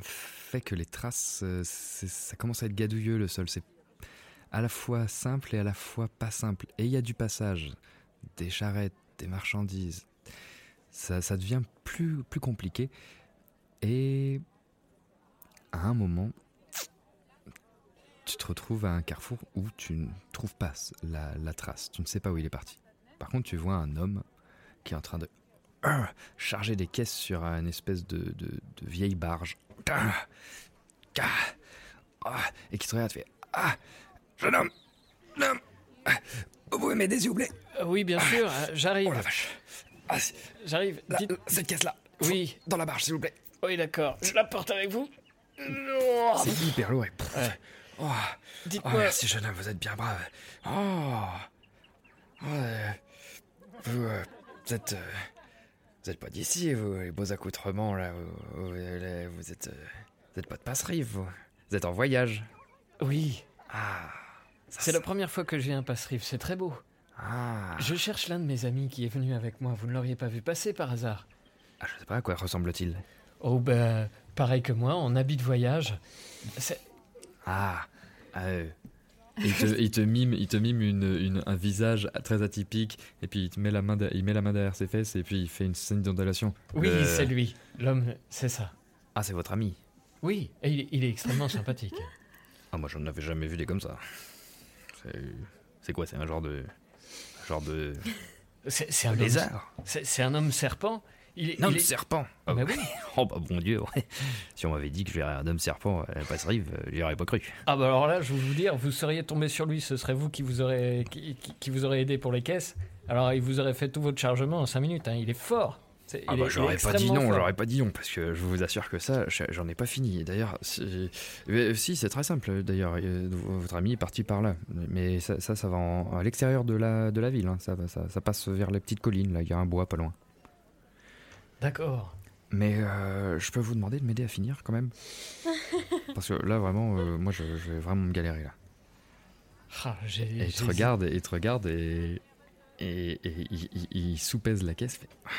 [0.00, 3.50] fait que les traces, euh, ça commence à être gadouilleux le sol.
[3.50, 3.62] C'est
[4.50, 6.66] à la fois simple et à la fois pas simple.
[6.78, 7.70] Et il y a du passage,
[8.38, 10.06] des charrettes, des marchandises.
[10.90, 12.88] Ça, ça devient plus, plus compliqué.
[13.82, 14.40] Et
[15.72, 16.30] à un moment,
[18.24, 21.90] tu te retrouves à un carrefour où tu ne trouves pas la, la trace.
[21.90, 22.80] Tu ne sais pas où il est parti.
[23.18, 24.22] Par contre, tu vois un homme
[24.84, 25.28] qui est en train de
[26.36, 29.56] charger des caisses sur une espèce de, de- de vieille barge.
[31.20, 31.30] Ah,
[32.24, 33.74] ah, et qui te regarde fait Ah,
[34.36, 34.70] jeune homme,
[35.42, 35.58] homme,
[36.04, 36.12] ah,
[36.70, 37.50] vous pouvez m'aider s'il vous plaît
[37.84, 39.08] oui, bien sûr, euh, j'arrive.
[39.08, 39.48] Oh la vache.
[40.08, 40.16] Ah,
[40.64, 41.00] J'arrive.
[41.08, 41.94] là, Dites- cette caisse-là.
[42.22, 42.56] Oui.
[42.68, 43.34] Dans la barge, s'il vous plaît.
[43.64, 44.16] Oui, d'accord.
[44.22, 45.08] Je la porte avec vous
[45.56, 47.04] C'est hyper lourd.
[47.04, 47.58] et- Ouais.
[48.00, 48.12] Oh, oh,
[48.66, 48.92] Dites-moi.
[48.98, 50.20] merci, jeune homme, vous êtes bien brave.
[50.66, 51.24] Oh,
[52.42, 52.90] Oh, euh,
[53.84, 54.22] vous, euh,
[54.66, 54.92] vous êtes.
[54.92, 55.12] euh,
[56.08, 58.12] vous êtes pas d'ici, vous, les beaux accoutrements, là.
[58.54, 58.74] Vous, vous,
[59.52, 59.68] êtes.
[59.68, 59.74] euh,
[60.32, 61.28] vous êtes pas de passerie, vous.
[61.68, 62.42] Vous êtes en voyage.
[63.02, 64.08] Oui, Ah.
[64.70, 66.22] c'est la première fois que viens à Passerive.
[66.22, 66.72] C'est très beau.
[67.18, 67.76] Ah.
[67.78, 69.74] Je cherche l'un de mes amis qui est venu avec moi.
[69.78, 71.26] Vous ne l'auriez pas vu passer par hasard
[71.80, 72.96] Ah, je sais pas à quoi ressemble-t-il.
[73.40, 75.98] Oh, ben, pareil que moi, en habit de voyage.
[76.56, 76.80] C'est-
[77.44, 77.82] Ah.
[78.32, 78.66] ah, euh,
[79.44, 83.26] Il te, il te mime, il te mime une, une- un visage très atypique et
[83.28, 85.22] puis il, te met la main de- il met la main derrière ses fesses et
[85.22, 86.54] puis il fait une scène d'ondulation.
[86.74, 87.54] Oui, Euh, c'est lui.
[87.78, 88.72] L'homme, c'est ça.
[89.14, 89.74] Ah, c'est votre ami.
[90.22, 91.94] Oui, et il, il est extrêmement sympathique.
[92.72, 93.96] Ah, moi j'en avais jamais vu des comme ça.
[95.82, 96.64] C'est- quoi C'est un genre de.
[97.42, 97.94] un genre de.
[98.66, 101.02] C'est un lézard c'est un homme serpent.
[101.40, 102.74] Il est, Non, il est- serpent Ah Bah ouais.
[102.76, 102.82] oui.
[103.16, 104.06] Oh bah bon Dieu, ouais.
[104.54, 107.02] Si on m'avait dit que je verrais un homme serpent à la passe-rive, euh, j'y
[107.02, 107.40] aurais pas cru.
[107.66, 110.14] Ah bah alors là, je vais vous dire, vous seriez tombé sur lui, ce serait
[110.14, 111.04] vous qui vous aurez,
[111.60, 112.76] qui, vous aidé pour les caisses.
[113.08, 115.08] Alors il vous aurait fait tout votre chargement en 5 minutes.
[115.08, 115.14] hein.
[115.14, 115.80] Il est fort.
[116.26, 118.88] Ah bah j'aurais pas dit non, j'aurais pas dit non, parce que je vous assure
[118.88, 120.24] que ça, je- j'en ai pas fini.
[120.24, 122.62] D'ailleurs, si, c'est très simple.
[122.62, 124.56] D'ailleurs, euh, votre ami est parti par là,
[124.88, 127.46] mais ça, ça, ça va en- à l'extérieur de la, de la ville.
[127.46, 127.56] hein.
[127.60, 129.32] Ça, va- ça, ça passe vers les petites collines.
[129.34, 130.12] Là, il y a un bois pas loin.
[131.60, 132.14] D'accord.
[132.50, 134.88] Mais euh, je peux vous demander de m'aider à finir quand même,
[136.14, 138.54] parce que là vraiment, euh, moi, je, je vais vraiment me galérer là.
[139.84, 142.22] Ah, j'ai- Et il te regarde, et il te regarde, et
[142.80, 144.96] et, et il, il- il soupèse la caisse.
[144.96, 145.30] fait, Ah,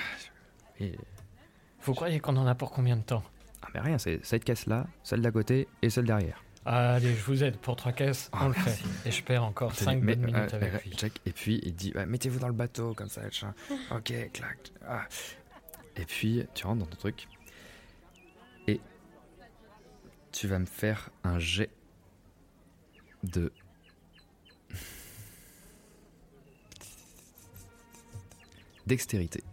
[0.82, 1.00] et-
[1.82, 3.24] Vous croyez qu'on en a pour combien de temps?
[3.64, 6.44] Ah mais rien, c'est cette caisse là, celle d'à côté et celle derrière.
[6.66, 8.78] Allez, je vous aide pour trois caisses, Ah, on le fait.
[9.08, 10.92] Et je perds encore Tenez, 5 mais, bonnes minutes euh, avec lui.
[10.96, 11.20] check.
[11.26, 13.22] Et puis il dit bah, mettez-vous dans le bateau comme ça.
[13.92, 14.58] Ok, clac.
[14.88, 15.08] ah.
[16.00, 17.28] Et puis tu rentres dans ton truc
[18.68, 18.80] et
[20.32, 21.70] tu vas me faire un jet
[23.24, 23.52] de
[28.88, 29.44] dextérité.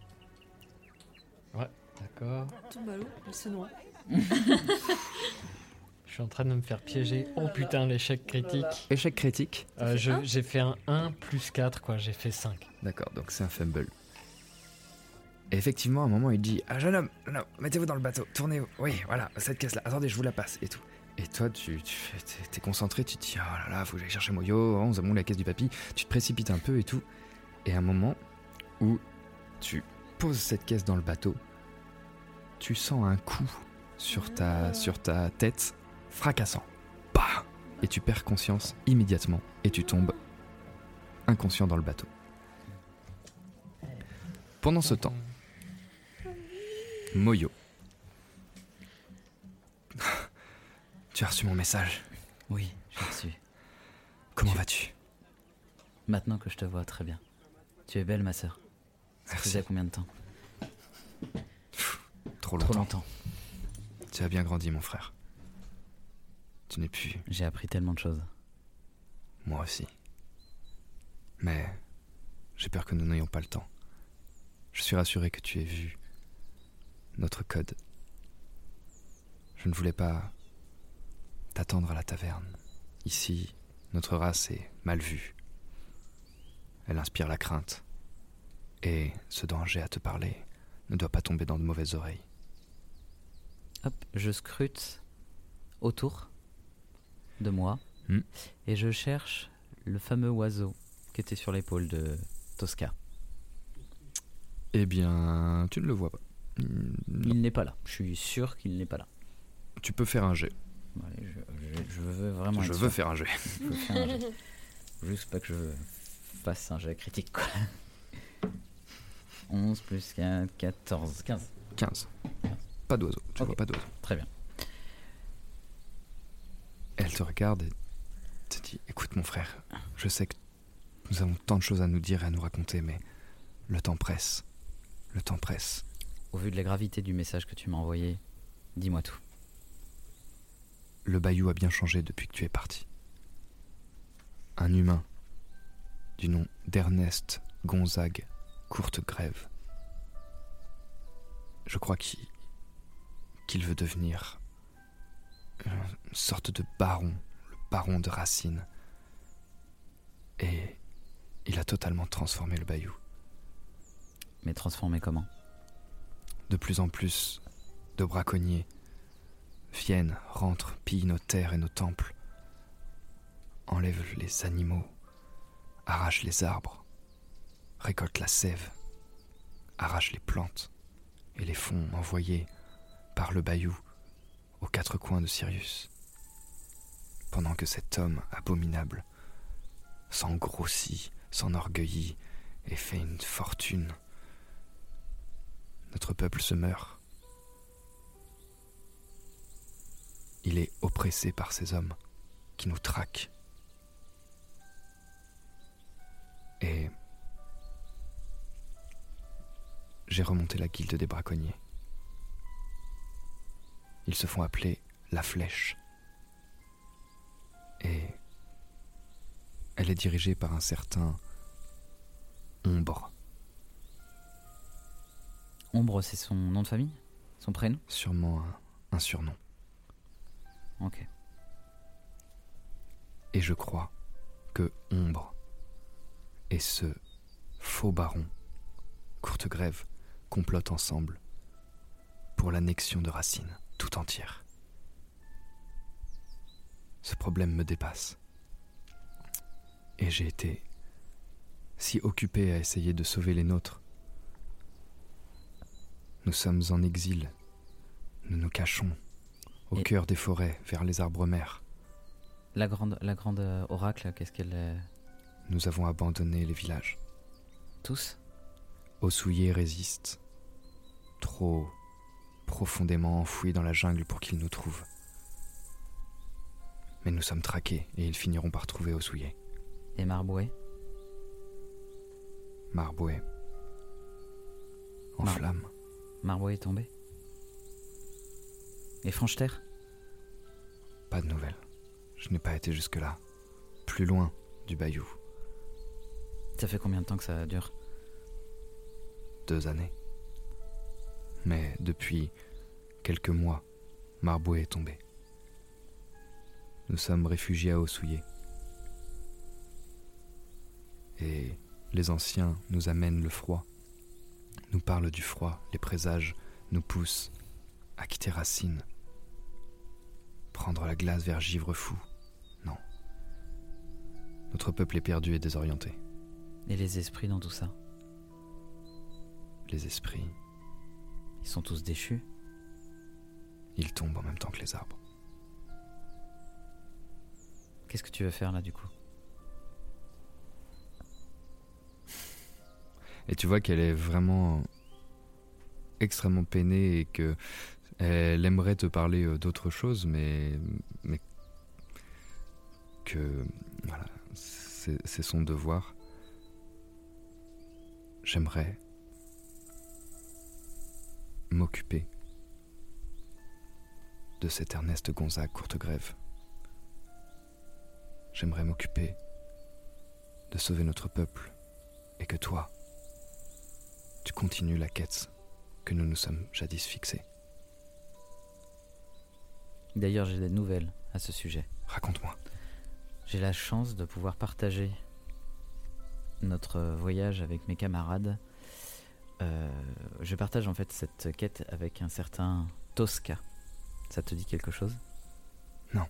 [1.53, 1.67] Ouais,
[1.99, 2.47] d'accord.
[2.71, 3.67] Tout ballot, il se noie.
[6.05, 7.27] Je suis en train de me faire piéger.
[7.35, 8.65] Oh putain, l'échec critique.
[8.89, 9.67] Échec critique.
[9.81, 11.97] Euh, je- J'ai fait un 1 plus 4, quoi.
[11.97, 12.57] J'ai fait 5.
[12.81, 13.87] D'accord, donc c'est un fumble.
[15.51, 18.25] Et effectivement, à un moment, il dit Ah, jeune homme, jeune mettez-vous dans le bateau,
[18.33, 20.81] tournez, oui, voilà, cette caisse-là, attendez, je vous la passe, et tout.
[21.17, 21.95] Et toi, tu, tu
[22.51, 25.13] t'es concentré, tu te dis Oh là là, faut que j'aille chercher Moyo, on a
[25.13, 27.01] la caisse du papy, tu te précipites un peu et tout.
[27.65, 28.15] Et à un moment
[28.81, 28.99] où
[29.59, 29.83] tu
[30.19, 31.33] poses cette caisse dans le bateau,
[32.59, 33.49] tu sens un coup
[33.97, 35.73] sur ta, sur ta tête
[36.09, 36.63] fracassant.
[37.13, 37.45] Bah
[37.81, 40.13] Et tu perds conscience immédiatement, et tu tombes
[41.25, 42.07] inconscient dans le bateau.
[44.61, 45.13] Pendant ce temps,
[47.17, 47.51] Moyo.
[51.13, 52.03] Tu as reçu mon message.
[52.49, 53.33] Oui, j'ai reçu.
[54.35, 54.93] Comment vas-tu?
[56.07, 57.19] Maintenant que je te vois très bien.
[57.87, 58.59] Tu es belle, ma sœur.
[59.25, 59.49] Ça Merci.
[59.49, 60.05] faisait combien de temps?
[62.39, 62.79] Trop Trop longtemps.
[62.99, 63.05] longtemps.
[64.11, 65.11] Tu as bien grandi, mon frère.
[66.69, 68.21] Tu n'es plus J'ai appris tellement de choses.
[69.47, 69.87] moi aussi.
[71.39, 71.67] Mais
[72.57, 73.67] j'ai peur que nous n'ayons pas le temps.
[74.71, 75.97] Je suis rassuré que tu aies vu
[77.17, 77.73] notre code.
[79.55, 80.31] Je ne voulais pas
[81.53, 82.55] t'attendre à la taverne.
[83.05, 83.55] Ici,
[83.93, 85.35] notre race est mal vue.
[86.87, 87.83] Elle inspire la crainte.
[88.83, 90.37] Et ce j'ai à te parler
[90.89, 92.23] ne doit pas tomber dans de mauvaises oreilles.
[93.83, 95.01] Hop, je scrute
[95.81, 96.29] autour
[97.41, 98.21] de moi Hmm.
[98.67, 99.49] et je cherche
[99.83, 100.73] le fameux oiseau
[101.11, 102.17] qui était sur l'épaule de
[102.57, 102.93] Tosca.
[104.71, 106.19] Eh bien, tu ne le vois pas.
[106.57, 107.75] Il n'est pas là.
[107.85, 109.07] Je suis sûr qu'il n'est pas là.
[109.81, 110.51] Tu peux faire un jet.
[111.05, 111.39] Allez, je,
[111.77, 112.61] je- je veux vraiment.
[112.63, 113.27] Je veux faire un jet.
[113.59, 114.33] Je veux faire un jet.
[115.03, 115.71] Juste pas que je
[116.43, 117.43] fasse un jet critique, quoi.
[119.49, 121.49] 11 plus 4, 14, 15.
[121.75, 122.07] 15.
[122.87, 123.21] Pas d'oiseau.
[123.33, 123.85] Tu vois pas d'oiseau.
[124.01, 124.25] Très bien.
[126.97, 127.69] Elle te regarde et
[128.49, 129.57] te dit Écoute, mon frère,
[129.95, 130.35] je sais que
[131.11, 132.99] nous avons tant de choses à nous dire et à nous raconter, mais
[133.67, 134.43] le temps presse.
[135.13, 135.85] Le temps presse.
[136.33, 138.19] Au vu de la gravité du message que tu m'as envoyé,
[138.75, 139.17] dis-moi tout.
[141.05, 142.85] Le bayou a bien changé depuis que tu es parti.
[144.57, 145.03] Un humain
[146.17, 148.25] du nom d'Ernest Gonzague
[148.69, 149.47] Courte Grève.
[151.65, 152.19] Je crois qu'il
[153.47, 154.41] qu'il veut devenir
[155.65, 155.71] une
[156.11, 157.13] sorte de baron,
[157.49, 158.65] le baron de Racine.
[160.39, 160.75] Et
[161.45, 162.93] il a totalement transformé le bayou.
[164.43, 165.25] Mais transformé comment?
[166.49, 167.41] De plus en plus
[167.97, 168.65] de braconniers
[169.73, 172.15] viennent, rentrent, pillent nos terres et nos temples,
[173.67, 174.85] enlèvent les animaux,
[175.85, 176.85] arrachent les arbres,
[177.79, 178.71] récoltent la sève,
[179.77, 180.71] arrachent les plantes
[181.35, 182.47] et les font envoyer
[183.15, 183.77] par le bayou
[184.61, 185.89] aux quatre coins de Sirius.
[187.31, 189.03] Pendant que cet homme abominable
[190.09, 192.17] s'engrossit, s'enorgueillit
[192.67, 193.91] et fait une fortune,
[195.97, 196.99] notre peuple se meurt.
[200.43, 201.95] Il est oppressé par ces hommes
[202.55, 203.31] qui nous traquent.
[206.61, 206.91] Et
[210.07, 211.55] j'ai remonté la guilde des braconniers.
[214.05, 214.79] Ils se font appeler
[215.11, 215.77] la flèche.
[217.81, 218.03] Et
[219.75, 221.15] Elle est dirigée par un certain
[222.65, 223.11] Ombre,
[225.73, 226.91] Ombre, c'est son nom de famille?
[227.39, 227.77] Son prénom?
[227.87, 228.59] Sûrement un,
[228.93, 229.35] un surnom.
[230.79, 231.07] Ok.
[233.33, 233.91] Et je crois
[234.53, 235.35] que Ombre
[236.49, 236.85] et ce
[237.59, 238.25] faux baron,
[239.21, 239.85] courte grève,
[240.29, 241.19] complotent ensemble
[242.37, 244.43] pour l'annexion de Racine tout entière.
[247.01, 248.17] Ce problème me dépasse.
[249.99, 250.63] Et j'ai été
[251.77, 253.81] si occupé à essayer de sauver les nôtres.
[256.27, 257.31] Nous sommes en exil.
[258.29, 258.91] Nous nous cachons
[259.71, 261.63] au Et- cœur des forêts, vers les arbres mers.
[262.53, 264.51] La grande, la grande euh, oracle, qu'est-ce qu'elle.
[264.53, 264.77] euh,
[265.49, 266.99] Nous avons abandonné les villages.
[267.81, 268.17] Tous?
[269.01, 270.19] Osouillé résiste,
[271.21, 271.65] trop
[272.45, 274.83] profondément enfoui dans la jungle pour qu'ils nous trouvent.
[277.05, 279.33] Mais nous sommes traqués et ils finiront par trouver Osouillé.
[279.97, 280.51] Et Marboué?
[282.73, 283.21] Marboué.
[285.17, 285.67] En Mar- flammes.
[286.27, 286.89] Marboué est tombé
[289.05, 289.61] Et Franche-Terre
[291.09, 291.55] Pas de nouvelles.
[292.17, 293.17] Je n'ai pas été jusque-là.
[293.85, 294.33] Plus loin
[294.67, 295.07] du bayou.
[296.59, 297.71] Ça fait combien de temps que ça dure?
[299.47, 299.93] Deux années.
[301.45, 302.29] Mais depuis
[303.03, 303.63] quelques mois,
[304.21, 304.99] Marboué est tombé.
[306.89, 308.21] Nous sommes réfugiés à Osouillé.
[311.19, 311.57] Et
[311.93, 313.63] les anciens nous amènent le froid,
[314.71, 316.35] nous parlent du froid, les présages
[316.71, 317.31] nous poussent
[317.97, 318.83] à quitter Racine,
[320.53, 321.97] prendre la glace vers Givre fou.
[322.65, 322.77] Non.
[324.51, 325.97] Notre peuple est perdu et désorienté.
[326.67, 327.73] Et les esprits dans tout ça?
[329.69, 330.27] Les esprits,
[331.41, 332.23] Ils sont tous déchus?
[333.77, 334.97] Ils tombent en même temps que les arbres.
[337.87, 338.87] Qu'est-ce que tu veux faire là du coup?
[343.29, 344.63] Et tu vois qu'elle est vraiment
[345.99, 347.35] extrêmement peinée et que
[347.99, 350.51] elle aimerait te parler euh, d'autre chose, mais,
[351.03, 351.19] mais
[353.05, 353.45] que
[353.83, 355.95] voilà, c'est son devoir.
[358.23, 358.77] J'aimerais
[361.49, 362.05] m'occuper
[364.41, 366.13] de cet Ernest Gonzague Courtegrève.
[368.33, 369.15] J'aimerais m'occuper
[370.51, 371.51] de sauver notre peuple
[372.19, 372.71] et que toi,
[374.27, 375.31] tu continues la quête
[375.85, 377.21] que nous nous sommes jadis fixée.
[379.95, 381.65] D'ailleurs, j'ai des nouvelles à ce sujet.
[381.85, 382.35] Raconte-moi.
[383.25, 384.91] J'ai la chance de pouvoir partager
[386.41, 388.37] notre voyage avec mes camarades.
[389.41, 389.71] Euh,
[390.19, 393.39] je partage en fait cette quête avec un certain Tosca.
[394.09, 394.97] Ça te dit quelque chose?
[395.93, 396.05] Non.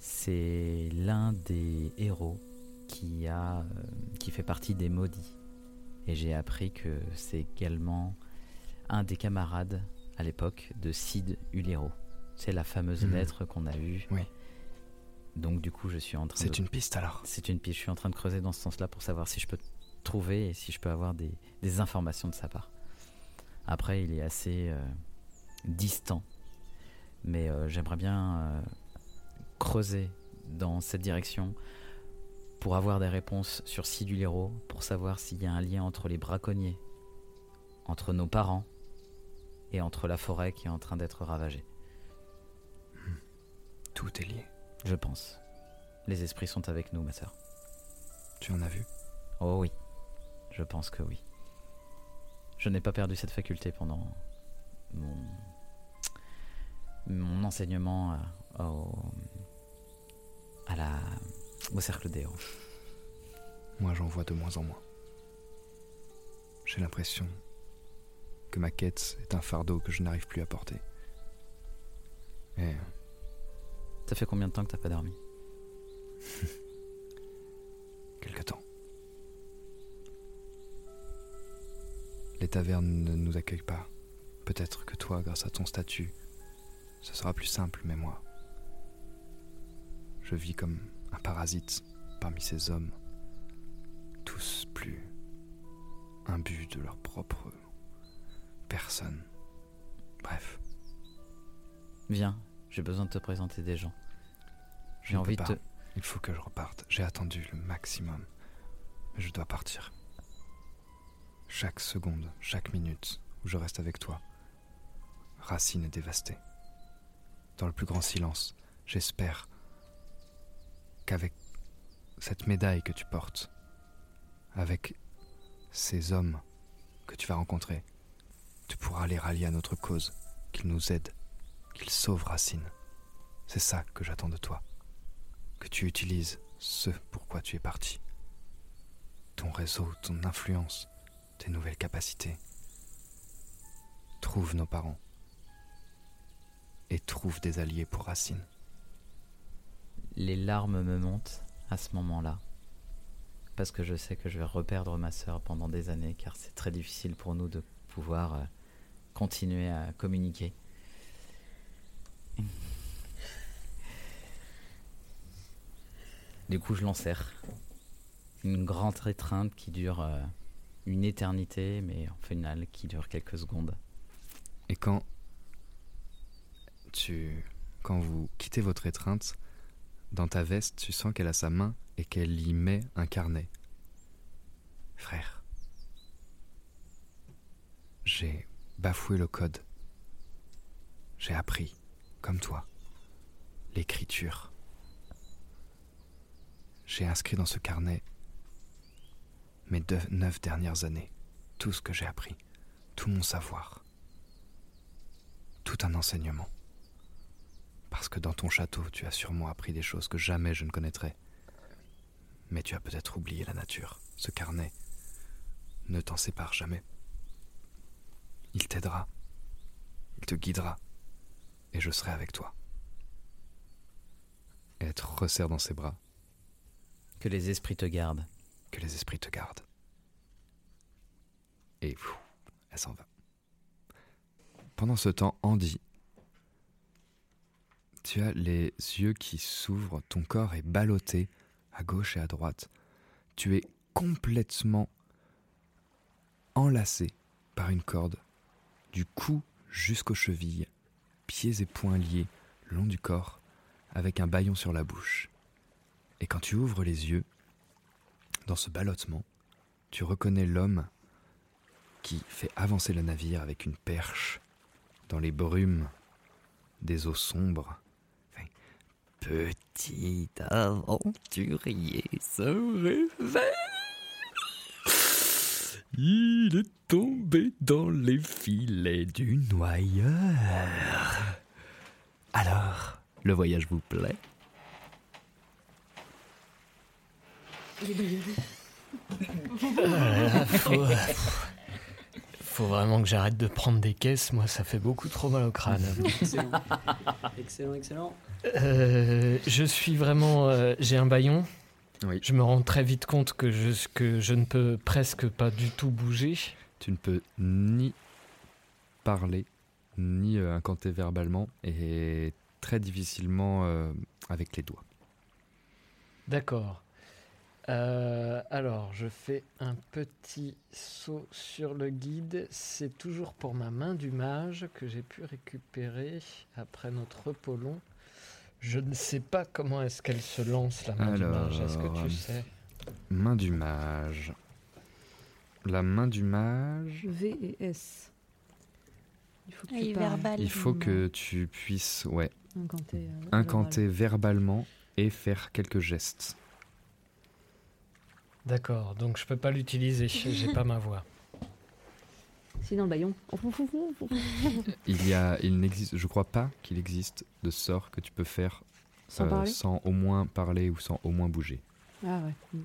[0.00, 2.40] C'est l'un des héros
[2.88, 3.64] qui a, euh,
[4.18, 5.36] qui fait partie des maudits.
[6.10, 8.16] Et j'ai appris que c'est également
[8.88, 9.80] un des camarades
[10.16, 11.92] à l'époque de Cid Ulero.
[12.34, 13.12] C'est la fameuse Mhm.
[13.12, 14.08] lettre qu'on a eue.
[14.10, 14.22] Oui.
[15.36, 16.62] Donc du coup, je suis en train C'est de...
[16.62, 17.22] une piste alors.
[17.24, 17.76] C'est une piste.
[17.76, 19.58] Je suis en train de creuser dans ce sens-là pour savoir si je peux
[20.02, 21.30] trouver et si je peux avoir des,
[21.62, 22.68] des informations de sa part.
[23.68, 24.82] Après, il est assez euh,
[25.64, 26.24] distant,
[27.24, 28.60] mais euh, j'aimerais bien euh,
[29.60, 30.10] creuser
[30.48, 31.54] dans cette direction
[32.60, 36.18] pour avoir des réponses sur Sidulero, pour savoir s'il y a un lien entre les
[36.18, 36.78] braconniers,
[37.86, 38.64] entre nos parents
[39.72, 41.64] et entre la forêt qui est en train d'être ravagée.
[43.94, 44.44] Tout est lié.
[44.84, 45.40] Je pense.
[46.06, 47.32] Les esprits sont avec nous, ma sœur.
[48.40, 48.84] Tu en as vu?
[49.40, 49.72] Oh oui,
[50.50, 51.22] je pense que oui.
[52.58, 54.06] Je n'ai pas perdu cette faculté pendant
[54.92, 55.16] mon,
[57.06, 58.12] mon enseignement
[58.58, 58.92] euh, au,
[60.66, 60.98] à la,
[61.74, 62.34] au cercle des héros.
[63.78, 64.80] Moi, j'en vois de moins en moins.
[66.64, 67.26] J'ai l'impression
[68.50, 70.76] que ma quête est un fardeau que je n'arrive plus à porter.
[72.58, 72.74] Et
[74.06, 75.12] Ça fait combien de temps que t'as pas dormi?
[78.20, 78.60] Quelque temps.
[82.40, 83.86] Les tavernes ne nous accueillent pas.
[84.44, 86.12] Peut-être que toi, grâce à ton statut,
[87.02, 88.22] ce sera plus simple, mais moi,
[90.22, 90.78] je vis comme
[91.12, 91.82] un parasite
[92.20, 92.90] parmi ces hommes,
[94.24, 95.02] tous plus
[96.26, 97.50] imbus de leur propre
[98.68, 99.24] personne.
[100.22, 100.58] Bref,
[102.10, 102.36] Viens,
[102.70, 103.92] j'ai besoin de te présenter des gens.
[105.02, 105.54] je J'ai envie de pas.
[105.54, 105.60] te...
[105.96, 106.84] Il faut que je reparte.
[106.88, 108.24] J'ai attendu le maximum.
[109.14, 109.92] Mais je dois partir.
[111.46, 114.20] Chaque seconde, chaque minute où je reste avec toi,
[115.38, 116.36] Racine est dévastée.
[117.58, 118.56] Dans le plus grand silence,
[118.86, 119.48] j'espère
[121.10, 121.32] qu'avec
[122.18, 123.50] cette médaille que tu portes,
[124.54, 124.94] avec
[125.72, 126.40] ces hommes
[127.08, 127.82] que tu vas rencontrer,
[128.68, 130.12] tu pourras les rallier à notre cause,
[130.52, 131.12] qu'ils nous aident,
[131.74, 132.70] qu'ils sauvent Racine.
[133.48, 134.62] C'est ça que j'attends de toi.
[135.58, 138.00] Que tu utilises ce pourquoi tu es parti.
[139.34, 140.88] Ton réseau, ton influence,
[141.38, 142.38] tes nouvelles capacités.
[144.20, 145.00] Trouve nos parents.
[146.88, 148.46] Et trouve des alliés pour Racine.
[150.20, 152.38] Les larmes me montent à ce moment-là.
[153.56, 156.54] Parce que je sais que je vais reperdre ma sœur pendant des années, car c'est
[156.54, 158.44] très difficile pour nous de pouvoir euh,
[159.14, 160.52] continuer à communiquer.
[166.50, 167.32] Du coup, je l'enserre.
[168.44, 170.22] Une grande étreinte qui dure euh,
[170.84, 173.74] une éternité, mais en final qui dure quelques secondes.
[174.68, 175.02] Et quand
[176.92, 177.42] tu
[177.82, 179.34] quand vous quittez votre étreinte,
[180.12, 183.48] dans ta veste, tu sens qu'elle a sa main et qu'elle y met un carnet.
[184.96, 185.42] Frère,
[188.04, 188.46] j'ai
[188.78, 189.58] bafoué le code.
[191.18, 191.76] J'ai appris,
[192.20, 192.66] comme toi,
[193.74, 194.52] l'écriture.
[196.86, 198.02] J'ai inscrit dans ce carnet
[199.68, 201.12] mes neuf dernières années,
[201.58, 202.34] tout ce que j'ai appris,
[202.96, 203.84] tout mon savoir,
[205.62, 206.48] tout un enseignement.
[207.90, 210.70] Parce que dans ton château, tu as sûrement appris des choses que jamais je ne
[210.70, 211.16] connaîtrais.
[212.50, 214.00] Mais tu as peut-être oublié la nature.
[214.16, 214.72] Ce carnet
[215.88, 216.82] ne t'en sépare jamais.
[218.54, 219.08] Il t'aidera,
[220.18, 220.76] il te guidera,
[221.72, 222.54] et je serai avec toi.
[224.80, 225.94] Et elle te resserre dans ses bras,
[227.20, 228.24] Que les esprits te gardent.
[228.72, 229.60] que les esprits te gardent.
[231.82, 231.96] Et
[232.70, 233.06] elle s'en va.
[234.76, 235.80] Pendant ce temps, Andy,
[238.02, 241.28] tu as les yeux qui s'ouvrent, ton corps est ballotté
[241.72, 242.68] à gauche et à droite.
[243.36, 243.62] Tu es
[243.94, 244.88] complètement
[246.54, 247.08] enlacé
[247.54, 248.16] par une corde,
[248.92, 250.66] du cou jusqu'aux chevilles,
[251.26, 252.26] pieds et poings liés,
[252.70, 253.40] long du corps,
[253.92, 255.28] avec un bâillon sur la bouche.
[256.20, 257.24] Et quand tu ouvres les yeux,
[258.46, 259.24] dans ce ballottement,
[259.90, 260.86] tu reconnais l'homme
[262.02, 264.40] qui fait avancer le navire avec une perche
[265.08, 265.88] dans les brumes
[266.82, 267.79] des eaux sombres.
[269.20, 273.42] Petit aventurier se réveille.
[275.96, 280.08] Il est tombé dans les filets du noyeur.
[282.32, 284.16] Alors, le voyage vous plaît?
[289.78, 290.86] Euh, faut,
[292.40, 295.50] faut vraiment que j'arrête de prendre des caisses, moi ça fait beaucoup trop mal au
[295.50, 295.82] crâne.
[296.04, 296.50] Excellent.
[297.38, 298.14] excellent, excellent.
[298.44, 300.48] Euh, je suis vraiment.
[300.48, 301.44] euh, J'ai un baillon.
[302.06, 302.18] Oui.
[302.22, 305.70] Je me rends très vite compte que je, que je ne peux presque pas du
[305.70, 306.34] tout bouger.
[306.78, 307.92] Tu ne peux ni
[309.04, 309.44] parler,
[309.98, 312.32] ni euh, incanter verbalement, et
[312.62, 313.92] très difficilement euh,
[314.30, 314.84] avec les doigts.
[316.28, 316.82] D'accord.
[317.68, 322.48] Euh, alors, je fais un petit saut sur le guide.
[322.50, 326.20] C'est toujours pour ma main du mage que j'ai pu récupérer
[326.56, 327.78] après notre repos long.
[328.60, 331.60] Je ne sais pas comment est-ce qu'elle se lance, la main du mage.
[331.60, 332.44] Est-ce que tu sais
[333.10, 334.32] Main du mage.
[335.64, 337.04] La main du mage.
[337.06, 338.10] V et S.
[339.48, 340.08] Il faut que Ah, tu il parles.
[340.10, 340.40] verbal.
[340.40, 342.96] Il faut que tu puisses ouais, Incanter.
[343.08, 346.36] euh, incanter verbalement et faire quelques gestes.
[348.46, 350.08] D'accord, donc je peux pas l'utiliser.
[350.08, 351.04] J'ai pas ma voix.
[352.62, 353.14] Si dans le baillon.
[354.86, 358.62] il n'existe, je crois pas qu'il existe de sort que tu peux faire
[359.08, 361.60] sans, euh, au moins parler ou sans au moins bouger.
[362.06, 362.34] Ah ouais.
[362.52, 362.62] Mm.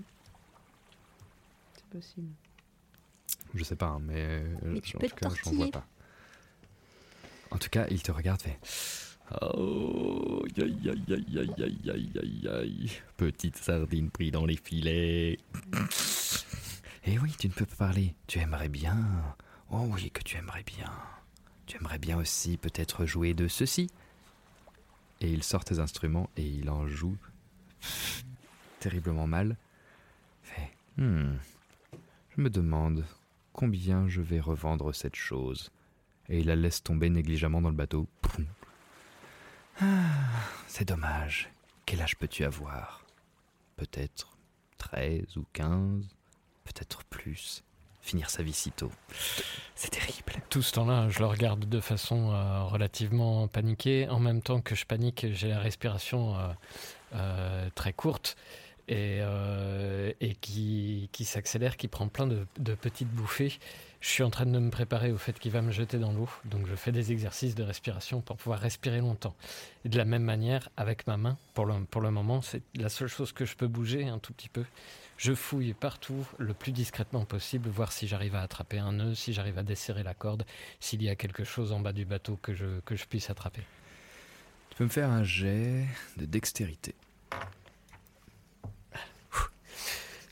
[1.76, 2.28] C'est possible.
[3.54, 5.86] Je sais pas, hein, mais, euh, en tout cas, j'en vois pas.
[7.52, 8.60] En tout cas, il te regarde, fait.
[9.42, 15.40] Oh, aïe, aïe, aïe, aïe, aïe, Petite sardine prise dans les filets.
[15.72, 15.78] Mm.
[17.08, 18.16] Eh oui, tu ne peux pas parler.
[18.28, 18.98] Tu aimerais bien
[19.72, 20.92] Oh oui, que tu aimerais bien.
[21.66, 23.90] Tu aimerais bien aussi peut-être jouer de ceci.
[25.22, 27.18] Et il sort tes instruments et il en joue
[28.80, 29.58] terriblement mal.
[30.98, 31.36] Hmm.
[32.30, 33.06] Je me demande
[33.52, 35.72] combien je vais revendre cette chose.
[36.30, 38.08] Et il la laisse tomber négligemment dans le bateau.
[39.82, 39.86] Ah,
[40.68, 41.50] c'est dommage.
[41.86, 43.06] Quel âge peux-tu avoir?
[43.76, 44.38] Peut-être
[44.78, 46.16] 13 ou 15,
[46.64, 47.62] peut-être plus.
[48.06, 48.92] Finir sa vie si tôt.
[49.74, 50.34] C'est terrible.
[50.52, 54.08] Tout ce temps-là, je le regarde de façon euh, relativement paniquée.
[54.10, 56.48] En même temps que je panique, j'ai la respiration euh,
[57.16, 58.38] euh, très courte.
[58.88, 59.24] et,
[60.40, 63.58] qui, s'accélère, qui prend plein de, de petites bouffées.
[64.02, 66.30] Je suis en train de me préparer au fait qu'il va me jeter dans l'eau,
[66.44, 69.34] donc je fais des exercices de respiration pour pouvoir respirer longtemps.
[69.84, 72.90] Et de la même manière, avec ma main, pour le, pour le moment, c'est la
[72.90, 74.64] seule chose que je peux bouger un tout petit peu.
[75.18, 79.32] Je fouille partout le plus discrètement possible, voir si j'arrive à attraper un nœud, si
[79.32, 80.46] j'arrive à desserrer la corde,
[80.80, 83.64] s'il y a quelque chose en bas du bateau que je, que je puisse attraper.
[84.70, 85.86] Tu peux me faire un jet
[86.18, 86.94] de dextérité.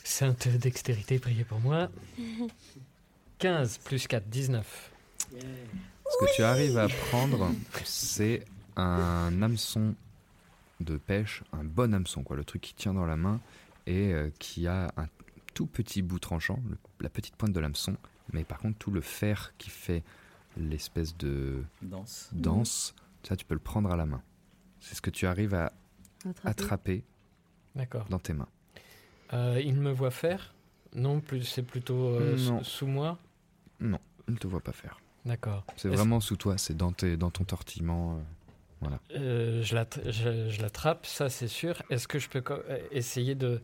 [0.04, 1.90] Sainte dextérité, priez pour moi.
[3.40, 4.92] 15 plus 4, 19.
[5.32, 7.52] Ce que tu arrives à prendre,
[7.84, 9.96] c'est un hameçon
[10.80, 13.40] de pêche, un bon hameçon, quoi, le truc qui tient dans la main
[13.86, 15.08] et euh, qui a un
[15.54, 17.96] tout petit bout tranchant, le- la petite pointe de l'hameçon,
[18.32, 20.04] mais par contre tout le fer qui fait
[20.58, 22.30] l'espèce de Danse.
[22.34, 24.22] danse, ça tu peux le prendre à la main.
[24.80, 25.72] C'est ce que tu arrives à
[26.26, 26.50] Attraper.
[26.50, 27.04] attraper
[27.76, 28.06] D'accord.
[28.10, 28.48] dans tes mains.
[29.34, 30.54] Euh, il me voit faire?
[30.96, 32.64] Non, plus c'est plutôt euh, sous- Non.
[32.64, 33.18] sous moi?
[33.80, 35.00] Non, il ne te voit pas faire.
[35.26, 35.66] D'accord.
[35.78, 38.16] C'est vraiment sous toi, c'est dans, tes- dans ton tortillement.
[38.18, 38.22] euh,
[38.84, 39.00] voilà.
[39.16, 41.82] Euh, je l'att- je- je l'attrape, ça c'est sûr.
[41.90, 43.62] Est-ce que je peux euh, essayer de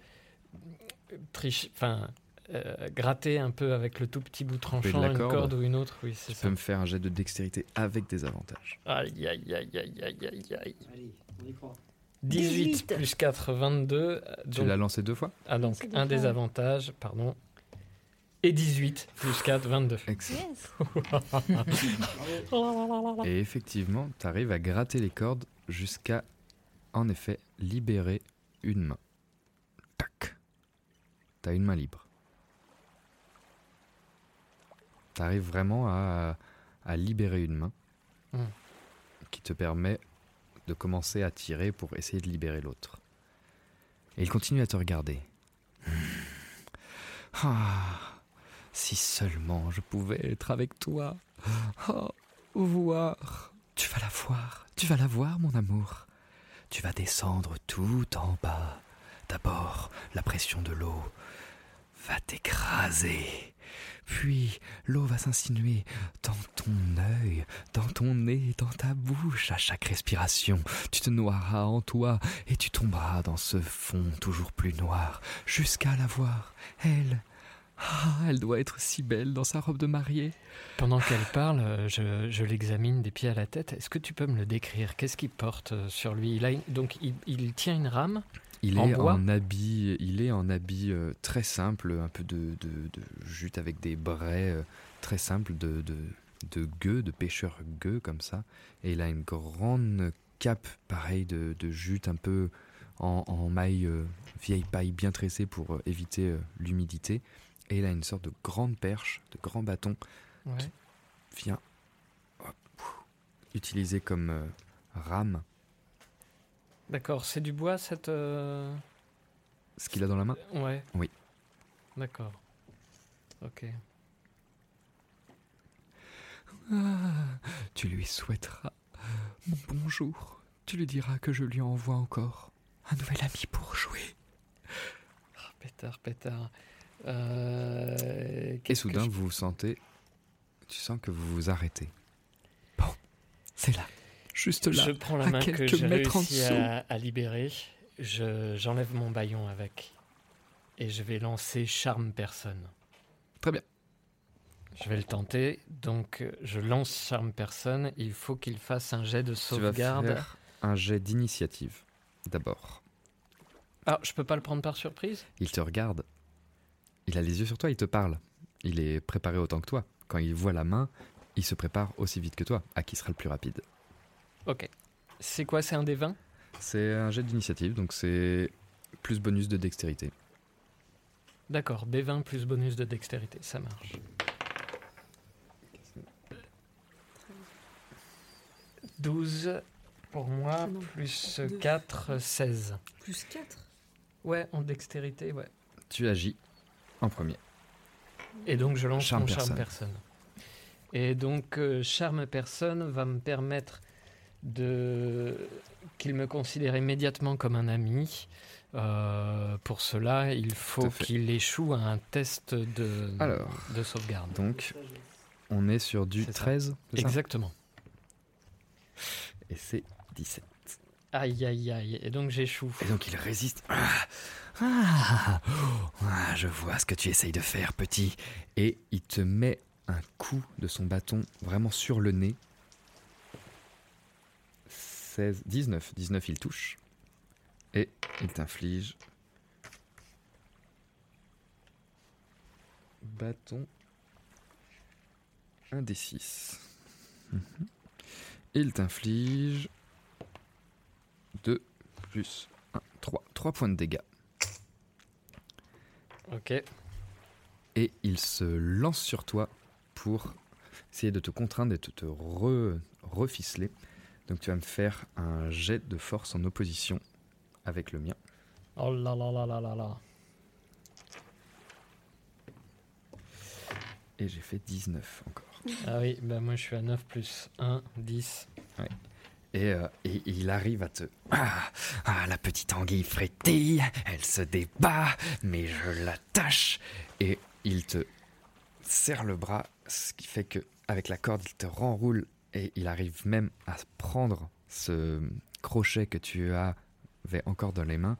[1.33, 2.07] tricher, enfin,
[2.53, 5.31] euh, gratter un peu avec le tout petit bout tranchant une corde.
[5.31, 5.97] corde ou une autre?
[6.03, 6.43] Oui, c'est Tu ça.
[6.47, 8.79] peux me faire un jet de dextérité avec des avantages.
[8.85, 10.75] Aïe, aïe, aïe, aïe, aïe, aïe, aïe.
[10.93, 11.13] Allez,
[11.43, 11.73] on y croit.
[12.23, 12.95] 18 18.
[12.95, 13.95] plus 4, 22.
[13.97, 15.31] euh, Tu donc- l'as lancé deux fois?
[15.47, 17.33] Ah, donc un déjà- désavantage, pardon.
[18.41, 19.97] Et 18 plus 4, 22.
[20.07, 20.39] Excellent.
[20.39, 20.71] Yes.
[23.25, 26.23] Et effectivement, tu arrives à gratter les cordes jusqu'à,
[26.93, 28.21] en effet, libérer
[28.63, 28.97] une main.
[29.97, 30.35] Tac.
[31.41, 32.05] T'as une main libre.
[35.13, 36.37] T'arrives vraiment à,
[36.85, 37.71] à libérer une main
[38.31, 38.45] Hmm.
[39.31, 39.99] qui te permet
[40.67, 42.99] de commencer à tirer pour essayer de libérer l'autre.
[44.17, 45.19] Et il continue à te regarder.
[47.33, 48.18] Ah,
[48.79, 51.17] si seulement je pouvais être avec toi.
[51.89, 52.09] Oh,
[52.55, 53.51] voir.
[53.75, 56.07] Tu vas la voir, tu vas la voir, mon amour.
[56.69, 58.81] Tu vas descendre tout en bas.
[59.27, 61.01] D'abord, la pression de l'eau
[62.07, 63.53] va t'écraser.
[64.05, 65.85] Puis, l'eau va s'insinuer
[66.23, 66.71] dans ton
[67.21, 70.59] œil, dans ton nez, dans ta bouche à chaque respiration.
[70.91, 75.95] Tu te noieras en toi et tu tomberas dans ce fond toujours plus noir jusqu'à
[75.95, 76.53] la voir.
[76.83, 77.21] Elle.
[77.81, 80.31] Ah, elle doit être si belle dans sa robe de mariée.
[80.77, 83.71] Pendant qu'elle parle, euh, je, je l'examine des pieds à la tête.
[83.73, 84.95] Est-ce que tu peux me le décrire?
[84.97, 86.35] Qu'est-ce qu'il porte euh, sur lui?
[86.35, 88.21] Il a une- Donc, il, il tient une rame
[88.63, 92.23] Il En est bois en habit, il est en habit euh, très simple, un peu
[92.25, 94.61] de, de, de jute avec des braies euh,
[94.99, 95.95] très simples de, de,
[96.51, 98.43] de gueux, de pêcheur gueux comme ça.
[98.83, 102.49] Et il a une grande cape pareil de, de jute un peu
[102.99, 104.03] en, en maille euh,
[104.43, 107.21] vieille paille bien tressée pour éviter l'humidité.
[107.69, 109.95] Et il a une sorte de grande perche, de grand bâton
[110.45, 110.71] Ouais.
[111.37, 111.59] vient
[112.39, 112.55] hop,
[113.53, 114.45] utilisé comme euh,
[114.95, 115.43] rame.
[116.89, 118.09] D'accord, c'est du bois cette.
[118.09, 118.75] euh,
[119.77, 120.83] Ce qu'il a dans la main, Ouais.
[120.95, 121.09] Oui.
[121.97, 122.31] D'accord.
[123.43, 123.65] Ok.
[126.71, 127.13] Ah,
[127.73, 128.71] tu lui souhaiteras
[129.47, 130.41] mon bonjour.
[130.65, 132.51] Tu lui diras que je lui envoie encore
[132.91, 134.15] un nouvel ami pour jouer.
[135.37, 136.49] Ah, pétard, pétard.
[137.07, 139.77] Euh, Et soudain, je- vous vous sentez.
[140.67, 141.89] Tu sens que vous vous arrêtez.
[142.77, 142.85] Bon,
[143.55, 143.85] c'est là.
[144.33, 144.83] Juste là.
[144.85, 147.51] Je prends la main que quelques j'ai mètres en réussi à, à libérer.
[147.97, 149.91] Je, j'enlève mon baillon avec.
[150.77, 152.69] Et je vais lancer Charme Personne.
[153.41, 153.61] Très bien.
[154.81, 155.59] Je vais le tenter.
[155.69, 157.91] Donc, je lance Charme Personne.
[157.97, 160.05] Il faut qu'il fasse un jet de Tu vas sauvegarde.
[160.05, 161.83] faire un jet d'initiative.
[162.27, 162.83] D'abord,
[163.85, 165.25] Ah, je peux pas le prendre par surprise?
[165.39, 166.05] Il te regarde.
[167.19, 168.17] Il a les yeux sur toi, il te parle.
[168.63, 169.83] Il est préparé autant que toi.
[170.07, 170.87] Quand il voit la main,
[171.35, 172.63] il se prépare aussi vite que toi.
[172.75, 173.61] À qui sera le plus rapide
[174.45, 174.69] Ok.
[175.19, 176.15] C'est quoi C'est un des 20
[176.61, 178.49] C'est un jet d'initiative, donc c'est
[179.01, 180.11] plus bonus de dextérité.
[181.49, 183.91] D'accord, D20 plus bonus de dextérité, ça marche.
[188.99, 189.61] «12
[190.13, 191.57] pour moi, non, plus deux.
[191.57, 192.77] 4, 16.
[193.01, 193.57] Plus 4
[194.23, 195.49] Ouais, en dextérité, ouais.
[195.89, 196.37] Tu agis
[197.01, 197.35] en premier.
[198.47, 199.89] Et donc je lance Charme mon charme personne.
[199.89, 199.93] personne.
[200.93, 203.81] Et donc euh, charme personne va me permettre
[204.43, 205.35] de
[205.97, 208.27] qu'il me considère immédiatement comme un ami.
[208.75, 213.49] Euh, pour cela, il faut qu'il échoue à un test de, Alors.
[213.75, 214.31] de sauvegarde.
[214.33, 214.75] Donc,
[215.49, 216.43] on est sur du C'est ça.
[216.43, 217.07] 13, c'est ça?
[217.07, 217.51] Exactement.
[219.49, 219.83] Et c'est
[220.15, 220.43] 17.
[221.11, 221.99] Aïe, aïe, aïe.
[222.03, 222.71] Et donc j'échoue.
[222.81, 223.63] Et donc il résiste.
[223.69, 223.87] Ah,
[224.61, 225.41] Ah,
[226.01, 228.17] ah, je vois ce que tu essayes de faire, petit.
[228.57, 232.35] Et il te met un coup de son bâton vraiment sur le nez.
[234.67, 235.93] 16, 19.
[235.95, 236.77] 19, il touche.
[237.73, 237.89] Et
[238.21, 238.97] il t'inflige.
[243.01, 243.65] Bâton.
[245.71, 246.59] Un des 6.
[248.55, 249.69] Il t'inflige
[251.43, 251.61] 2
[252.09, 253.23] plus 1, 3.
[253.33, 253.99] 3 points de dégâts.
[256.33, 256.53] Ok.
[257.75, 259.49] Et il se lance sur toi
[259.95, 260.33] pour
[260.91, 263.71] essayer de te contraindre et de te re- reficeler.
[264.27, 266.99] Donc tu vas me faire un jet de force en opposition
[267.65, 268.13] avec le mien.
[268.75, 269.97] Oh là là là là là là.
[274.19, 275.45] Et j'ai fait 19 encore.
[275.87, 278.47] Ah oui, bah moi je suis à 9 plus 1, 10.
[279.53, 281.03] Et, euh, et il arrive à te...
[281.31, 281.71] Ah,
[282.05, 285.07] ah, la petite anguille frétille, elle se débat,
[285.43, 286.79] mais je l'attache.
[287.19, 288.05] Et il te
[288.83, 292.87] serre le bras, ce qui fait que avec la corde, il te renroule et il
[292.87, 295.21] arrive même à prendre ce
[295.61, 298.17] crochet que tu avais encore dans les mains.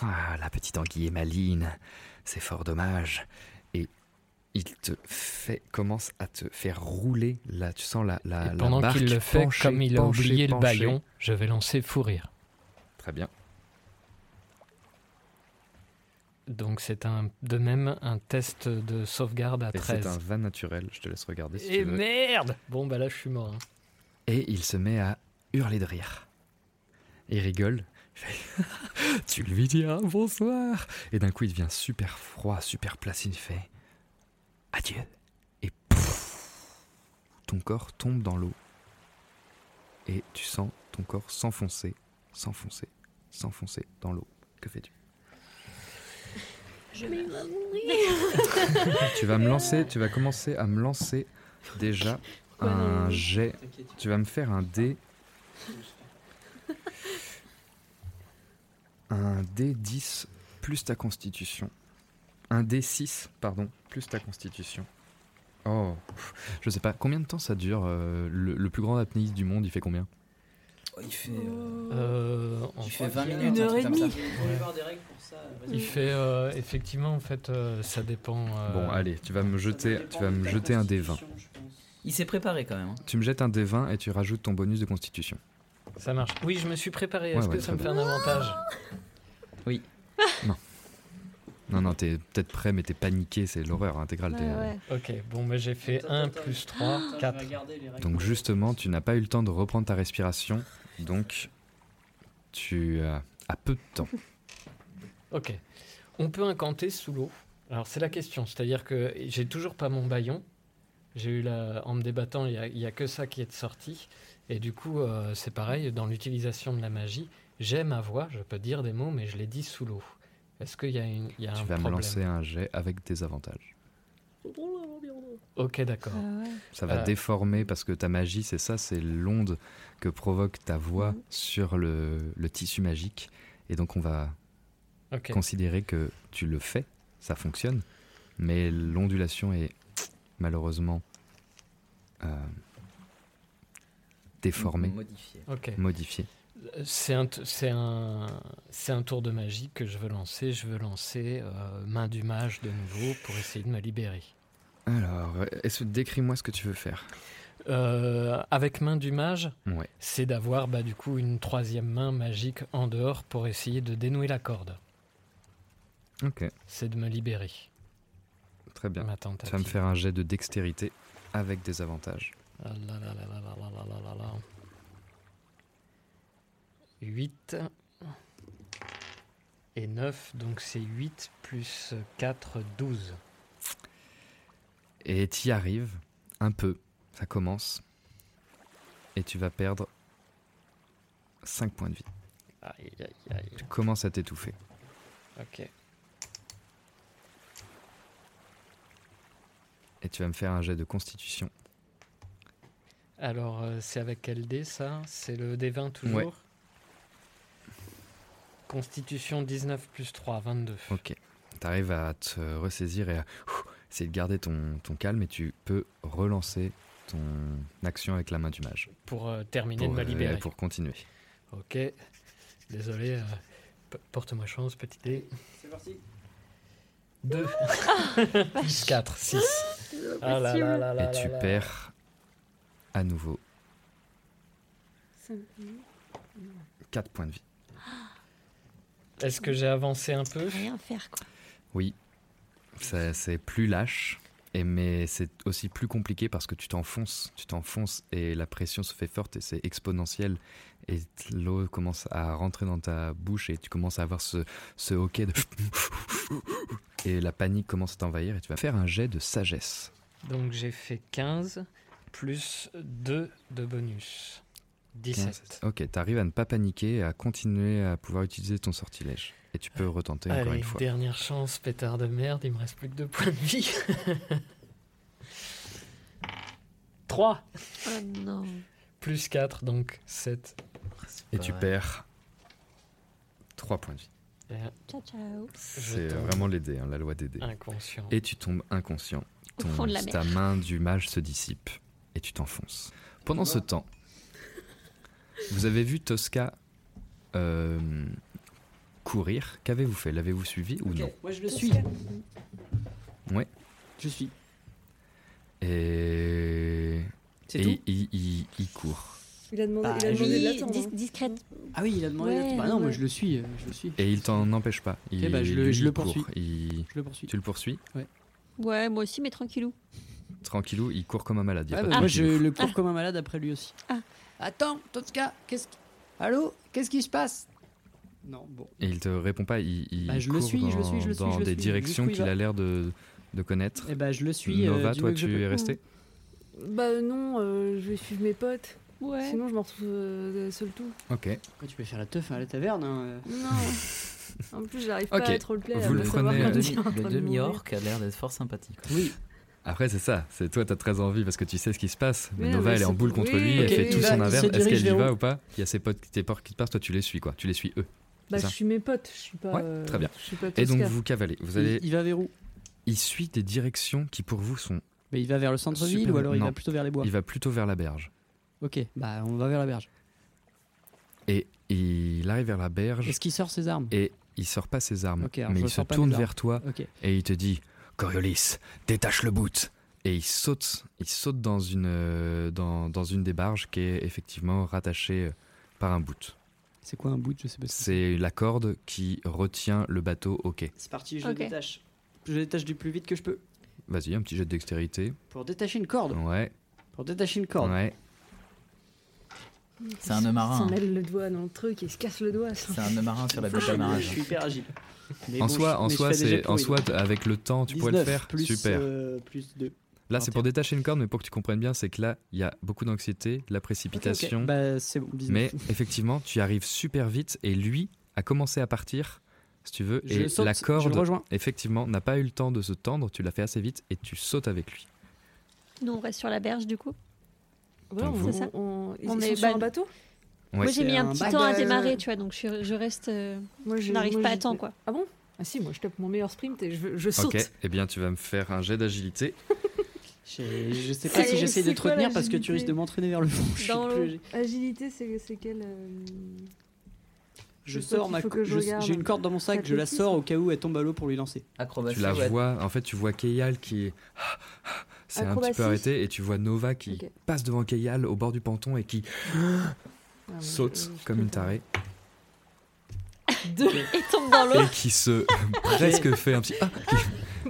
[0.00, 1.70] Ah, la petite anguille est maline,
[2.24, 3.26] c'est fort dommage.
[4.54, 8.54] Il te fait, commence à te faire rouler là, tu sens la, la, Et la
[8.56, 11.46] pendant barque qu'il le fait, pencher, comme il a pencher, oublié le baillon, je vais
[11.46, 12.30] lancer fou rire.
[12.98, 13.28] Très bien.
[16.48, 20.06] Donc c'est un, de même un test de sauvegarde à Et c'est 13.
[20.06, 21.96] un vin naturel, je te laisse regarder si Et tu veux.
[21.96, 23.54] merde Bon bah là je suis mort.
[23.54, 23.58] hein.
[24.26, 25.18] Et il se met à
[25.52, 26.26] hurler de rire.
[27.28, 27.84] Il rigole.
[29.26, 30.86] Tu lui diras bonsoir.
[31.12, 33.34] Et d'un coup, il devient super froid, super placide.
[34.72, 35.02] Adieu.
[35.62, 36.76] Et pouf,
[37.46, 38.52] ton corps tombe dans l'eau.
[40.08, 41.94] Et tu sens ton corps s'enfoncer,
[42.32, 42.88] s'enfoncer,
[43.30, 44.26] s'enfoncer dans l'eau.
[44.60, 44.92] Que fais-tu?
[46.94, 47.48] Je vais mourir.
[49.18, 51.26] Tu vas me lancer, tu vas commencer à me lancer
[51.78, 52.18] déjà
[52.60, 53.54] un jet.
[53.98, 54.96] Tu vas me faire un dé.
[59.10, 60.26] Un dé 10
[60.62, 61.68] plus ta constitution.
[62.52, 64.84] Un dé 6, pardon, plus ta constitution.
[65.64, 65.94] Oh,
[66.60, 66.92] je sais pas.
[66.92, 69.80] Combien de temps ça dure euh, le, le plus grand apnéiste du monde, il fait
[69.80, 70.06] combien?
[71.00, 71.30] Il fait.
[71.32, 73.42] euh, Euh, en il fait fait, 20 minutes.
[73.42, 74.12] Une un heure truc et comme demie.
[75.72, 78.46] il fait euh, effectivement en fait euh, ça dépend.
[78.54, 81.14] euh, Bon, allez, tu vas me jeter, tu vas me jeter un dé 20.
[81.14, 81.72] constitution, je pense.
[82.04, 82.90] Il s'est préparé quand même.
[82.90, 82.94] hein.
[83.06, 85.38] Tu me jettes un dé 20 et tu rajoutes ton bonus de constitution.
[85.96, 86.34] Ça marche.
[86.44, 87.32] Oui, je me suis préparé.
[87.32, 88.52] Est-ce ouais, que ça me fait un avantage?
[90.46, 90.56] Non,
[91.80, 94.32] non, t'es peut-être prêt, mais t'es paniqué, c'est l'horreur intégrale.
[94.32, 94.78] Ouais, euh, ouais.
[94.96, 97.38] Ok, bon, mais j'ai fait 1 plus 3, Attends, je vais 4.
[97.40, 98.00] regarder les règles.
[98.02, 100.62] Donc justement, tu n'as pas eu le temps de reprendre ta respiration,
[100.98, 101.48] donc
[102.52, 104.08] tu as, as peu de temps.
[105.32, 105.58] Ok.
[106.18, 107.30] On peut incanter sous l'eau.
[107.70, 110.42] Alors c'est la question, c'est-à-dire que j'ai toujours pas mon baillon.
[111.16, 111.80] J'ai eu la...
[111.86, 114.08] En me débattant, il y a, il y a que ça qui est sorti.
[114.50, 118.40] Et du coup, euh, c'est pareil, dans l'utilisation de la magie, j'ai ma voix, je
[118.40, 120.02] peux dire des mots, mais je les dis sous l'eau.
[120.62, 121.28] Est-ce qu'il y a, une...
[121.38, 123.74] il y a Tu un vas me problème lancer un jet avec des avantages.
[125.56, 126.12] Ok, d'accord.
[126.16, 126.50] Ah ouais.
[126.72, 127.04] Ça va Euh.
[127.04, 129.58] déformer parce que ta magie, c'est ça, c'est l'onde
[130.00, 131.22] que provoque ta voix Mhm.
[131.30, 133.30] sur le, le tissu magique.
[133.68, 134.30] Et donc on va
[135.34, 136.84] considérer que tu le fais,
[137.20, 137.82] ça fonctionne,
[138.38, 139.70] mais l'ondulation est
[140.38, 141.02] malheureusement
[142.24, 142.34] euh,
[144.42, 145.42] déformée, Modifié.
[145.48, 145.72] Ok.
[145.76, 146.24] modifiée.
[146.84, 150.52] C'est un, tour de magie que je veux lancer.
[150.52, 151.50] Je veux lancer euh,
[151.86, 154.22] main du mage de nouveau pour essayer de me libérer.
[154.86, 155.34] Alors,
[155.80, 157.04] décris-moi ce que tu veux faire
[157.68, 159.88] Euh, avec main du mage, Ouais.
[160.00, 164.26] c'est d'avoir bah, du coup une troisième main magique en dehors pour essayer de dénouer
[164.26, 164.76] la corde.
[166.24, 167.50] Ok, C'est de me libérer.
[168.74, 169.04] très bien.
[169.04, 170.92] Ma Tu vas me faire un jet de dextérité
[171.32, 172.32] avec des avantages.
[172.64, 174.30] Ah là là là là là là là là là là.
[177.02, 177.56] 8
[179.76, 183.14] et 9, donc c'est 8 plus 4, 12.
[185.04, 185.98] Et tu y arrives
[186.40, 186.78] un peu,
[187.12, 187.82] ça commence,
[189.16, 189.88] et tu vas perdre
[191.42, 192.04] 5 points de vie.
[192.62, 193.50] Aïe aïe aïe.
[193.56, 194.54] Tu commences à t'étouffer.
[195.40, 195.68] Ok.
[200.02, 201.50] Et tu vas me faire un jet de constitution.
[203.18, 205.00] Alors, euh, c'est avec quel dé ça?
[205.06, 206.16] C'est le D20 toujours?
[206.16, 206.32] Ouais.
[208.72, 210.76] Constitution 19 plus 3, 22.
[210.90, 211.14] Ok.
[211.60, 215.26] Tu arrives à te ressaisir et à ouf, essayer de garder ton, ton calme et
[215.26, 216.72] tu peux relancer
[217.06, 217.18] ton
[217.84, 218.88] action avec la main du mage.
[219.06, 220.38] Pour euh, terminer Pour, de me euh, libérer.
[220.38, 220.94] pour continuer.
[221.52, 221.78] Ok.
[222.70, 223.10] Désolé.
[223.20, 225.28] euh, Porte-moi chance, petit dé.
[225.60, 225.96] C'est parti.
[227.24, 227.46] 2
[228.60, 229.44] plus 4, 6.
[230.22, 231.92] Ah là là là là Et tu perds
[232.94, 233.38] à nouveau
[236.90, 237.42] 4 points de vie.
[239.22, 240.46] Est-ce que j'ai avancé un peu?
[240.46, 241.26] Rien faire, quoi.
[241.74, 241.94] Oui,
[242.80, 244.20] c'est plus lâche,
[244.54, 248.82] et mais c'est aussi plus compliqué parce que tu t'enfonces, tu t'enfonces et la pression
[248.82, 250.36] se fait forte et c'est exponentiel
[250.88, 251.00] et
[251.32, 254.44] l'eau commence à rentrer dans ta bouche et tu commences à avoir ce,
[254.76, 255.32] ce hoquet de
[257.06, 259.92] et la panique commence à t'envahir et tu vas faire un jet de sagesse.
[260.28, 261.64] Donc j'ai fait 15
[262.10, 264.41] plus 2 de bonus.
[264.94, 265.60] 17.
[265.64, 269.34] Ok, tu arrives à ne pas paniquer et à continuer à pouvoir utiliser ton sortilège
[269.54, 270.78] et tu peux retenter encore une fois.
[270.78, 273.70] dernière chance, pétard de merde, il me reste plus que 2 points de vie.
[277.08, 277.42] 3
[277.86, 277.90] Oh
[278.24, 278.44] non.
[279.00, 280.62] plus 4, donc 7.
[281.32, 282.06] Et tu perds
[283.56, 284.08] 3 points de vie.
[284.88, 285.48] Ciao, ciao.
[285.54, 287.40] C'est vraiment les dés, hein, la loi des dés.
[287.42, 288.06] Inconscient.
[288.10, 289.24] Et tu tombes inconscient.
[289.62, 290.34] Au fond de la ta mer.
[290.34, 291.70] main du mage se dissipe
[292.14, 292.92] et tu t'enfonces.
[293.24, 293.86] Pendant ce temps,
[295.50, 296.54] vous avez vu Tosca
[297.36, 297.78] euh,
[299.04, 299.58] courir?
[299.64, 300.12] Qu'avez-vous fait?
[300.12, 301.10] L'avez-vous suivi ou non?
[301.22, 301.72] Moi, je le suis.
[303.32, 303.46] Ouais.
[303.98, 304.28] Je suis.
[305.62, 307.00] Et,
[307.48, 309.08] C'est et tout il, il- il court.
[309.52, 310.72] Il a demandé, Bah, il a demandé de l'attendre.
[310.72, 310.90] dis- hein.
[310.92, 311.44] discrète.
[311.74, 312.32] Ah oui, il a demandé.
[312.32, 313.36] Ouais, bah non, moi je le suis.
[313.38, 313.92] euh, Je le suis.
[313.98, 314.96] Et il t'en empêche pas.
[315.10, 316.04] Il, bah, je le- lui, je le il court.
[316.04, 316.24] poursuis.
[316.36, 317.26] Il- Je le poursuis.
[317.28, 317.78] tu le poursuis?
[318.58, 319.72] Ouais, moi aussi, mais tranquillou.
[320.42, 321.70] Tranquillou, il court comme un malade.
[321.70, 322.42] y a Ah, pas bah, de moi je tranquillou.
[322.42, 323.74] le cours comme un malade après lui aussi.
[324.40, 325.78] Attends, Tosca, qu'est-ce qui.
[326.20, 327.46] Allô Qu'est-ce qui se passe
[328.28, 328.66] Non, bon.
[328.80, 330.84] Et il te répond pas, il, il Bah, je le court suis, je le dans,
[330.84, 331.56] suis, je le suis, dans je le des suis.
[331.60, 332.90] directions qu'il a l'air de,
[333.34, 333.86] de connaître.
[333.88, 334.66] Eh bah, je le suis.
[334.66, 335.40] euh, Nova, du toi, tu peux.
[335.40, 335.78] es resté
[336.68, 338.76] Bah non, euh, je vais suivre mes potes.
[339.00, 339.28] Ouais.
[339.30, 340.90] Sinon, je me retrouve euh, seul tout.
[341.10, 341.28] Ok.
[341.58, 342.84] Quoi, tu peux faire la teuf à la taverne.
[342.84, 343.18] hein, euh.
[343.28, 344.58] Non.
[344.58, 345.74] en plus, j'arrive pas à être roleplay.
[345.74, 348.78] à Vous me le prenez, euh, de demi-orc a l'air d'être fort sympathique.
[348.92, 349.12] Oui.
[349.64, 350.26] Après, c'est ça.
[350.30, 352.30] C'est toi, t'as très envie parce que tu sais ce qui se passe.
[352.36, 354.46] Mais Oui, Nova, elle est en boule contre oui, lui, elle fait tout son inverse.
[354.46, 355.38] se Est-ce qu'elle y va ou pas?
[355.56, 357.32] Il y a ses potes, tes qui te passent, toi, tu les suis, quoi.
[357.36, 357.84] Tu les suis eux.
[358.30, 359.52] Bah, je suis mes potes, je suis pas.
[359.52, 360.08] Ouais, très bien.
[360.18, 361.36] Je suis pas Et donc, vous cavalez.
[361.40, 361.78] Vous Il- allez.
[361.82, 362.28] Il va vers où?
[362.86, 364.80] Il suit des directions qui, pour vous, sont.
[365.12, 366.46] Mais il va vers le centre-ville ou alors il non.
[366.46, 367.04] va plutôt vers les bois?
[367.04, 368.10] Il va plutôt vers la berge.
[368.62, 369.88] Ok, bah on va vers la berge.
[371.28, 373.86] Et il arrive vers la berge Est-ce qu'il sort ses armes?
[373.92, 375.28] et il sort pas ses armes.
[375.50, 376.62] Mais il se tourne vers toi
[377.02, 377.60] et il te dit
[377.96, 379.70] Coriolis, détache le bout.
[380.04, 384.02] Et il saute, il saute dans une, euh, dans, dans une des barges qui est
[384.04, 385.32] effectivement rattachée euh,
[385.78, 386.36] par un bout.
[386.80, 387.66] C'est quoi un bout Je sais pas.
[387.68, 390.72] C'est la corde qui retient le bateau au quai.
[390.76, 391.82] C'est parti, je détache.
[392.26, 393.38] Je détache du plus vite que je peux.
[393.86, 395.12] Vas-y, un petit jet de dextérité.
[395.30, 396.12] Pour détacher une corde.
[396.16, 396.50] Ouais,
[396.94, 397.70] Pour détacher une corde.
[397.70, 397.94] ouais.
[400.00, 400.66] C'est un nœud Il s'en marin.
[400.70, 402.54] mêle le doigt dans le truc et il se casse le doigt.
[402.54, 404.06] C'est un nœud marin sur la bouche Je d'amarrage.
[404.08, 404.64] suis hyper agile.
[405.34, 407.98] En bon, soi, je- en soi, c'est, en soi, avec le temps, tu pourrais le
[407.98, 408.28] 19 faire.
[408.28, 408.78] Plus, Super.
[408.82, 409.72] euh, plus 2.
[410.10, 412.18] Là, c'est pour détacher une corde, mais pour que tu comprennes bien, c'est que là,
[412.32, 414.44] il y a beaucoup d'anxiété, de la précipitation.
[414.44, 415.32] Bah, c'est bon, 19.
[415.32, 419.22] Mais effectivement, tu arrives super vite et lui a commencé à partir,
[419.64, 422.60] si tu veux, Je et saute, la corde, effectivement, n'a pas eu le temps de
[422.60, 423.10] se tendre.
[423.10, 424.86] Tu l'as fait assez vite et tu sautes avec lui.
[425.82, 426.94] Nous, on reste sur la berge, du coup.
[427.90, 428.50] Ouais, on, vous- C'est ça.
[428.54, 429.86] on- On est sur un bateau?
[430.52, 433.08] Moi, j'ai mis un un petit temps à démarrer, tu vois, donc je, je reste.
[433.08, 434.72] euh, Moi, je n'arrive pas à temps, quoi.
[434.86, 435.04] Ah bon?
[435.38, 437.34] Ah si, moi je tape mon meilleur sprint et je, je saute.
[437.34, 439.34] Ok, eh bien, tu vas me faire un jet d'agilité.
[440.24, 443.20] Je sais pas si j'essaie de te retenir parce que tu risques de m'entraîner vers
[443.20, 443.44] le fond.
[443.74, 444.18] Dans plus.
[444.32, 445.88] Agilité, c'est c'est quel euh,
[447.64, 448.20] Je sors ma
[448.80, 450.82] J'ai une corde dans mon sac, je la sors au cas où elle tombe à
[450.82, 451.42] l'eau pour lui lancer.
[451.58, 451.96] Acrobatie.
[451.96, 452.28] Tu la ouais.
[452.28, 453.94] vois, en fait, tu vois Keyal qui est.
[455.08, 458.32] C'est un petit peu arrêté et tu vois Nova qui passe devant Keyal au bord
[458.32, 459.02] du ponton et qui
[460.40, 461.40] saute je- je comme une pas.
[461.40, 461.60] tarée.
[463.58, 464.60] Et tombe dans l'eau.
[464.60, 465.24] et qui se
[465.62, 466.96] presque fait un petit ah, qui-